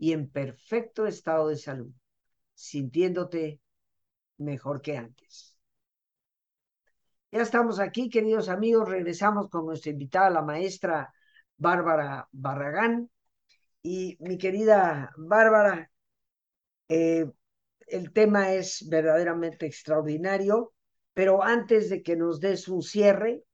y 0.00 0.14
en 0.14 0.30
perfecto 0.30 1.06
estado 1.06 1.48
de 1.48 1.56
salud, 1.56 1.92
sintiéndote 2.54 3.60
mejor 4.38 4.80
que 4.80 4.96
antes. 4.96 5.58
Ya 7.30 7.42
estamos 7.42 7.78
aquí, 7.78 8.08
queridos 8.08 8.48
amigos, 8.48 8.88
regresamos 8.88 9.50
con 9.50 9.66
nuestra 9.66 9.92
invitada, 9.92 10.30
la 10.30 10.42
maestra 10.42 11.12
Bárbara 11.58 12.26
Barragán. 12.32 13.10
Y 13.82 14.16
mi 14.20 14.38
querida 14.38 15.12
Bárbara, 15.18 15.90
eh, 16.88 17.30
el 17.86 18.12
tema 18.14 18.54
es 18.54 18.88
verdaderamente 18.88 19.66
extraordinario, 19.66 20.72
pero 21.12 21.42
antes 21.44 21.90
de 21.90 22.02
que 22.02 22.16
nos 22.16 22.40
des 22.40 22.68
un 22.68 22.82
cierre, 22.82 23.44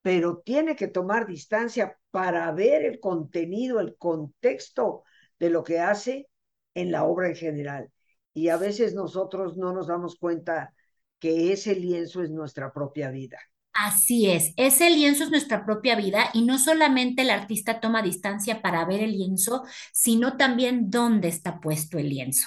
pero 0.00 0.38
tiene 0.38 0.76
que 0.76 0.88
tomar 0.88 1.26
distancia 1.26 1.98
para 2.10 2.50
ver 2.52 2.86
el 2.86 3.00
contenido, 3.00 3.80
el 3.80 3.98
contexto 3.98 5.04
de 5.38 5.50
lo 5.50 5.62
que 5.62 5.78
hace 5.78 6.30
en 6.74 6.92
la 6.92 7.04
obra 7.04 7.28
en 7.28 7.36
general. 7.36 7.90
Y 8.34 8.48
a 8.48 8.56
veces 8.56 8.94
nosotros 8.94 9.56
no 9.56 9.72
nos 9.72 9.88
damos 9.88 10.16
cuenta 10.16 10.74
que 11.18 11.52
ese 11.52 11.74
lienzo 11.76 12.22
es 12.22 12.30
nuestra 12.30 12.72
propia 12.72 13.10
vida. 13.10 13.38
Así 13.74 14.30
es, 14.30 14.52
ese 14.58 14.90
lienzo 14.90 15.24
es 15.24 15.30
nuestra 15.30 15.64
propia 15.64 15.96
vida 15.96 16.28
y 16.34 16.42
no 16.42 16.58
solamente 16.58 17.22
el 17.22 17.30
artista 17.30 17.80
toma 17.80 18.02
distancia 18.02 18.60
para 18.60 18.84
ver 18.84 19.00
el 19.00 19.12
lienzo, 19.12 19.64
sino 19.94 20.36
también 20.36 20.90
dónde 20.90 21.28
está 21.28 21.58
puesto 21.58 21.98
el 21.98 22.10
lienzo. 22.10 22.46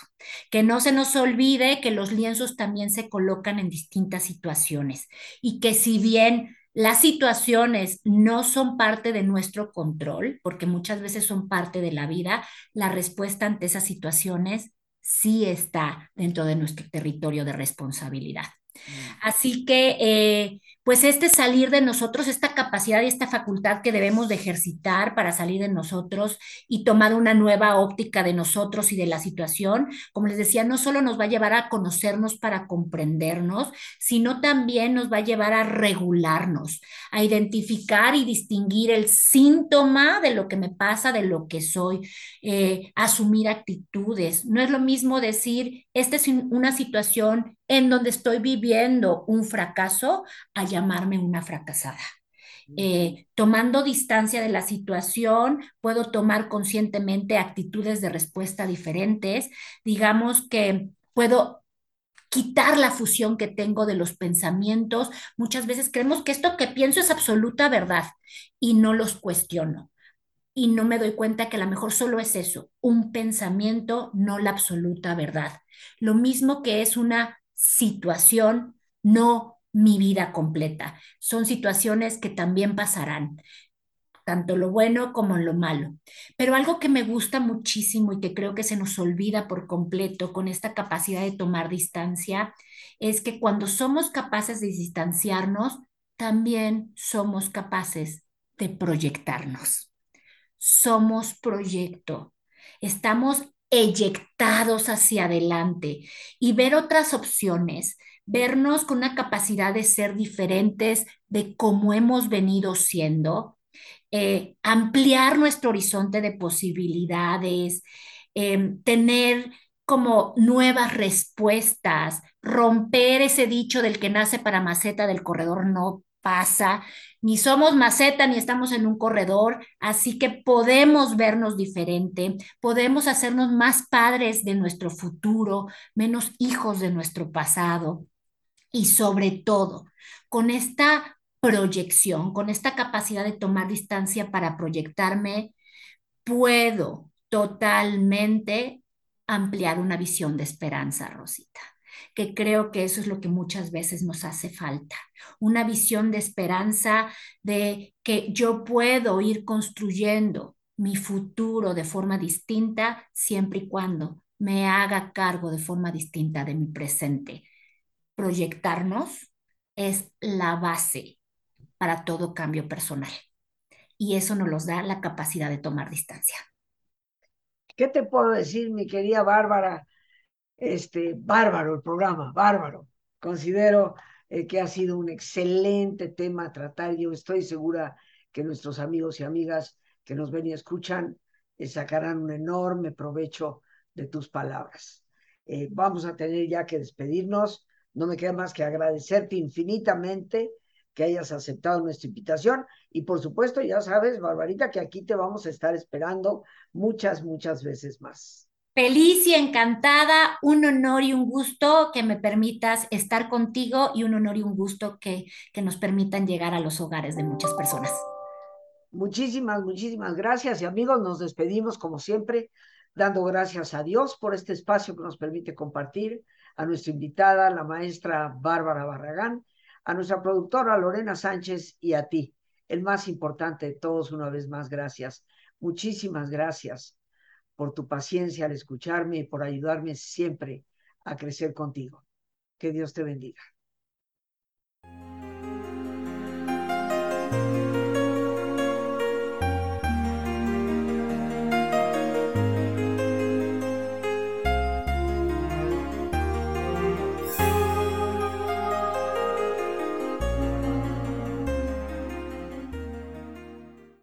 Que 0.52 0.62
no 0.62 0.80
se 0.82 0.92
nos 0.92 1.16
olvide 1.16 1.82
que 1.82 1.90
los 1.90 2.12
lienzos 2.12 2.56
también 2.56 2.92
se 2.92 3.10
colocan 3.10 3.58
en 3.58 3.70
distintas 3.70 4.24
situaciones 4.24 5.08
y 5.42 5.60
que 5.60 5.74
si 5.74 5.98
bien 5.98 6.56
las 6.76 7.00
situaciones 7.00 8.02
no 8.04 8.44
son 8.44 8.76
parte 8.76 9.14
de 9.14 9.24
nuestro 9.24 9.72
control, 9.72 10.42
porque 10.44 10.66
muchas 10.66 11.00
veces 11.02 11.26
son 11.26 11.48
parte 11.48 11.80
de 11.80 11.94
la 11.94 12.06
vida. 12.06 12.46
La 12.74 12.90
respuesta 12.90 13.46
ante 13.46 13.66
esas 13.66 13.86
situaciones 13.86 14.72
sí 15.00 15.46
está 15.46 16.12
dentro 16.16 16.44
de 16.44 16.58
nuestro 16.58 16.86
territorio 16.90 17.46
de 17.46 17.54
responsabilidad. 17.54 18.44
Mm. 18.76 19.12
Así 19.22 19.64
que 19.64 19.96
eh, 20.02 20.60
pues 20.86 21.04
este 21.04 21.30
salir 21.30 21.72
de 21.72 21.82
nosotros, 21.82 22.28
esta 22.28 22.54
capacidad 22.54 23.02
y 23.02 23.08
esta 23.08 23.28
facultad 23.28 23.82
que 23.82 23.92
debemos 23.92 24.28
de 24.28 24.36
ejercitar 24.36 25.16
para 25.16 25.32
salir 25.32 25.60
de 25.60 25.68
nosotros 25.68 26.38
y 26.68 26.84
tomar 26.84 27.16
una 27.16 27.34
nueva 27.34 27.80
óptica 27.80 28.22
de 28.22 28.34
nosotros 28.34 28.92
y 28.92 28.96
de 28.96 29.08
la 29.08 29.18
situación, 29.18 29.88
como 30.14 30.28
les 30.28 30.38
decía, 30.38 30.64
no 30.64 30.78
solo 30.78 31.02
nos 31.02 31.20
va 31.20 31.24
a 31.24 31.28
llevar 31.28 31.54
a 31.54 31.70
conocernos 31.70 32.38
para 32.38 32.68
comprendernos, 32.68 33.72
sino 34.00 34.42
también 34.42 34.94
nos 34.94 35.12
va 35.12 35.18
a 35.18 35.24
llevar 35.24 35.54
a 35.54 35.64
regularnos, 35.64 36.82
a 37.12 37.24
identificar 37.24 38.16
y 38.16 38.24
distinguir 38.24 38.92
el 38.92 39.08
síntoma 39.08 40.22
de 40.22 40.36
lo 40.36 40.48
que 40.48 40.56
me 40.56 40.70
pasa, 40.70 41.12
de 41.12 41.24
lo 41.24 41.48
que 41.48 41.62
soy, 41.62 42.08
eh, 42.44 42.92
asumir 42.94 43.50
actitudes. 43.50 44.46
No 44.46 44.62
es 44.62 44.70
lo 44.70 44.80
mismo 44.80 45.20
decir, 45.20 45.88
esta 45.96 46.18
es 46.18 46.28
una 46.28 46.72
situación 46.72 47.58
en 47.68 47.90
donde 47.90 48.12
estoy 48.12 48.38
viviendo 48.40 49.24
un 49.28 49.44
fracaso 49.44 50.24
a 50.54 50.66
llamarme 50.76 51.18
una 51.20 51.42
fracasada. 51.42 52.00
Eh, 52.78 53.28
tomando 53.36 53.84
distancia 53.84 54.42
de 54.42 54.50
la 54.50 54.62
situación, 54.62 55.64
puedo 55.82 56.12
tomar 56.12 56.50
conscientemente 56.50 57.38
actitudes 57.38 58.02
de 58.02 58.10
respuesta 58.10 58.68
diferentes. 58.68 59.50
Digamos 59.84 60.48
que 60.50 60.90
puedo 61.14 61.64
quitar 62.30 62.78
la 62.78 62.92
fusión 62.92 63.38
que 63.38 63.48
tengo 63.48 63.86
de 63.86 63.96
los 63.96 64.18
pensamientos. 64.18 65.10
Muchas 65.38 65.68
veces 65.68 65.90
creemos 65.92 66.24
que 66.24 66.32
esto 66.32 66.58
que 66.58 66.68
pienso 66.68 67.00
es 67.00 67.12
absoluta 67.12 67.70
verdad 67.70 68.06
y 68.60 68.74
no 68.74 68.94
los 68.94 69.16
cuestiono. 69.16 69.92
Y 70.54 70.68
no 70.68 70.86
me 70.86 71.00
doy 71.00 71.14
cuenta 71.14 71.50
que 71.50 71.58
a 71.58 71.60
lo 71.60 71.70
mejor 71.70 71.92
solo 71.92 72.20
es 72.20 72.36
eso, 72.36 72.70
un 72.82 73.12
pensamiento, 73.12 74.12
no 74.14 74.40
la 74.40 74.52
absoluta 74.52 75.16
verdad. 75.16 75.52
Lo 76.00 76.14
mismo 76.14 76.64
que 76.64 76.82
es 76.82 76.98
una 76.98 77.40
situación, 77.54 78.80
no 79.04 79.55
mi 79.76 79.98
vida 79.98 80.32
completa. 80.32 81.00
Son 81.20 81.46
situaciones 81.46 82.18
que 82.18 82.30
también 82.30 82.78
pasarán, 82.78 83.42
tanto 84.24 84.56
lo 84.56 84.72
bueno 84.72 85.12
como 85.12 85.38
lo 85.38 85.54
malo. 85.54 85.98
Pero 86.38 86.56
algo 86.56 86.80
que 86.80 86.88
me 86.88 87.04
gusta 87.04 87.42
muchísimo 87.42 88.14
y 88.14 88.22
que 88.22 88.34
creo 88.34 88.56
que 88.56 88.64
se 88.64 88.78
nos 88.78 88.98
olvida 89.00 89.50
por 89.50 89.68
completo 89.68 90.32
con 90.32 90.48
esta 90.48 90.74
capacidad 90.74 91.22
de 91.22 91.34
tomar 91.34 91.68
distancia 91.68 92.54
es 93.00 93.20
que 93.20 93.38
cuando 93.40 93.68
somos 93.68 94.12
capaces 94.12 94.62
de 94.62 94.68
distanciarnos, 94.68 95.80
también 96.16 96.94
somos 96.96 97.50
capaces 97.50 98.24
de 98.58 98.70
proyectarnos. 98.70 99.92
Somos 100.58 101.34
proyecto. 101.36 102.34
Estamos 102.80 103.44
eyectados 103.70 104.88
hacia 104.88 105.26
adelante 105.26 106.10
y 106.40 106.54
ver 106.54 106.76
otras 106.76 107.14
opciones, 107.14 107.98
vernos 108.26 108.86
con 108.86 108.98
una 108.98 109.16
capacidad 109.16 109.74
de 109.74 109.84
ser 109.84 110.16
diferentes 110.16 111.06
de 111.28 111.56
cómo 111.56 111.94
hemos 111.94 112.30
venido 112.30 112.76
siendo, 112.76 113.58
eh, 114.12 114.56
ampliar 114.64 115.38
nuestro 115.38 115.70
horizonte 115.72 116.22
de 116.22 116.32
posibilidades, 116.34 117.84
em, 118.34 118.82
tener 118.84 119.52
como 119.86 120.34
nuevas 120.38 120.94
respuestas, 120.96 122.22
romper 122.42 123.22
ese 123.22 123.48
dicho 123.48 123.82
del 123.82 124.00
que 124.00 124.10
nace 124.10 124.40
para 124.40 124.62
maceta 124.62 125.08
del 125.08 125.24
corredor 125.24 125.66
no 125.68 126.04
pasa, 126.22 126.84
ni 127.22 127.38
somos 127.38 127.76
maceta 127.76 128.26
ni 128.28 128.36
estamos 128.38 128.72
en 128.72 128.88
un 128.88 128.98
corredor, 128.98 129.64
así 129.80 130.18
que 130.18 130.30
podemos 130.30 131.18
vernos 131.18 131.56
diferente, 131.58 132.36
podemos 132.60 133.08
hacernos 133.08 133.52
más 133.52 133.88
padres 133.90 134.44
de 134.44 134.56
nuestro 134.56 134.90
futuro, 134.90 135.68
menos 135.94 136.32
hijos 136.40 136.80
de 136.80 136.92
nuestro 136.92 137.32
pasado 137.32 138.08
y 138.76 138.86
sobre 138.86 139.32
todo 139.32 139.86
con 140.30 140.50
esta 140.50 141.18
proyección, 141.40 142.34
con 142.34 142.50
esta 142.50 142.76
capacidad 142.76 143.24
de 143.24 143.32
tomar 143.34 143.68
distancia 143.70 144.32
para 144.32 144.58
proyectarme, 144.58 145.54
puedo 146.24 147.12
totalmente 147.30 148.84
ampliar 149.28 149.80
una 149.80 149.98
visión 149.98 150.38
de 150.38 150.44
esperanza, 150.44 151.10
Rosita 151.10 151.62
que 152.14 152.34
creo 152.34 152.72
que 152.72 152.84
eso 152.84 153.02
es 153.02 153.08
lo 153.08 153.22
que 153.22 153.28
muchas 153.30 153.72
veces 153.72 154.04
nos 154.04 154.24
hace 154.26 154.50
falta. 154.50 154.96
Una 155.40 155.64
visión 155.64 156.12
de 156.12 156.18
esperanza 156.18 157.10
de 157.44 157.94
que 158.04 158.32
yo 158.34 158.64
puedo 158.64 159.22
ir 159.22 159.46
construyendo 159.46 160.56
mi 160.78 160.96
futuro 160.96 161.74
de 161.74 161.84
forma 161.84 162.18
distinta 162.18 163.10
siempre 163.14 163.60
y 163.60 163.70
cuando 163.70 164.22
me 164.40 164.68
haga 164.68 165.14
cargo 165.14 165.52
de 165.52 165.58
forma 165.60 165.92
distinta 165.92 166.44
de 166.46 166.56
mi 166.56 166.68
presente. 166.68 167.44
Proyectarnos 168.16 169.32
es 169.76 170.12
la 170.20 170.56
base 170.56 171.20
para 171.78 172.06
todo 172.06 172.34
cambio 172.34 172.68
personal 172.68 173.12
y 173.98 174.16
eso 174.16 174.36
nos 174.36 174.66
da 174.66 174.82
la 174.84 175.02
capacidad 175.02 175.50
de 175.50 175.58
tomar 175.58 175.90
distancia. 175.90 176.38
¿Qué 177.76 177.88
te 177.88 178.04
puedo 178.04 178.30
decir, 178.30 178.72
mi 178.72 178.88
querida 178.88 179.24
Bárbara? 179.24 179.86
este, 180.58 181.14
bárbaro 181.18 181.76
el 181.76 181.82
programa, 181.82 182.32
bárbaro. 182.34 182.88
Considero 183.20 183.96
eh, 184.30 184.48
que 184.48 184.62
ha 184.62 184.68
sido 184.68 184.98
un 184.98 185.10
excelente 185.10 186.10
tema 186.10 186.46
a 186.46 186.52
tratar. 186.52 186.96
Yo 186.96 187.12
estoy 187.12 187.42
segura 187.44 187.96
que 188.32 188.44
nuestros 188.44 188.80
amigos 188.80 189.20
y 189.20 189.24
amigas 189.24 189.80
que 190.04 190.16
nos 190.16 190.32
ven 190.32 190.48
y 190.48 190.54
escuchan 190.54 191.18
eh, 191.58 191.68
sacarán 191.68 192.20
un 192.20 192.32
enorme 192.32 192.92
provecho 192.92 193.62
de 193.94 194.08
tus 194.08 194.30
palabras. 194.30 195.04
Eh, 195.46 195.68
vamos 195.72 196.06
a 196.06 196.16
tener 196.16 196.48
ya 196.48 196.66
que 196.66 196.80
despedirnos. 196.80 197.66
No 197.96 198.08
me 198.08 198.16
queda 198.16 198.34
más 198.34 198.54
que 198.54 198.64
agradecerte 198.64 199.36
infinitamente 199.36 200.52
que 200.94 201.04
hayas 201.04 201.32
aceptado 201.32 201.82
nuestra 201.82 202.08
invitación 202.08 202.66
y 202.90 203.02
por 203.02 203.20
supuesto 203.20 203.62
ya 203.62 203.82
sabes, 203.82 204.20
Barbarita, 204.20 204.72
que 204.72 204.80
aquí 204.80 205.02
te 205.04 205.16
vamos 205.16 205.46
a 205.46 205.50
estar 205.50 205.76
esperando 205.76 206.44
muchas, 206.72 207.24
muchas 207.24 207.64
veces 207.64 208.02
más. 208.02 208.48
Feliz 208.74 209.26
y 209.26 209.34
encantada, 209.34 210.38
un 210.42 210.66
honor 210.66 211.04
y 211.04 211.14
un 211.14 211.30
gusto 211.30 211.92
que 211.94 212.04
me 212.04 212.18
permitas 212.18 212.88
estar 212.92 213.30
contigo 213.30 213.92
y 213.96 214.04
un 214.04 214.14
honor 214.16 214.38
y 214.38 214.44
un 214.44 214.56
gusto 214.56 214.98
que, 215.00 215.26
que 215.54 215.62
nos 215.62 215.78
permitan 215.78 216.28
llegar 216.28 216.54
a 216.54 216.60
los 216.60 216.82
hogares 216.82 217.16
de 217.16 217.24
muchas 217.24 217.54
personas. 217.54 217.92
Muchísimas, 218.92 219.62
muchísimas 219.64 220.16
gracias 220.16 220.62
y 220.62 220.66
amigos, 220.66 221.02
nos 221.02 221.20
despedimos 221.20 221.78
como 221.78 222.00
siempre, 222.00 222.52
dando 222.94 223.24
gracias 223.24 223.74
a 223.74 223.84
Dios 223.84 224.18
por 224.18 224.34
este 224.34 224.54
espacio 224.54 224.96
que 224.96 225.04
nos 225.04 225.18
permite 225.18 225.54
compartir, 225.54 226.24
a 226.56 226.66
nuestra 226.66 226.94
invitada, 226.94 227.50
la 227.50 227.64
maestra 227.64 228.34
Bárbara 228.40 228.86
Barragán, 228.86 229.46
a 229.84 229.94
nuestra 229.94 230.22
productora 230.22 230.78
Lorena 230.78 231.16
Sánchez 231.16 231.78
y 231.80 231.94
a 231.94 232.08
ti, 232.08 232.36
el 232.68 232.82
más 232.82 233.08
importante 233.08 233.68
de 233.68 233.76
todos, 233.76 234.12
una 234.12 234.30
vez 234.30 234.48
más, 234.48 234.70
gracias. 234.70 235.24
Muchísimas 235.60 236.30
gracias 236.30 236.98
por 237.56 237.74
tu 237.74 237.88
paciencia 237.88 238.46
al 238.46 238.52
escucharme 238.52 239.18
y 239.18 239.24
por 239.24 239.44
ayudarme 239.44 239.96
siempre 239.96 240.66
a 241.06 241.16
crecer 241.16 241.54
contigo. 241.54 242.06
Que 242.58 242.72
Dios 242.72 242.94
te 242.94 243.04
bendiga. 243.04 243.42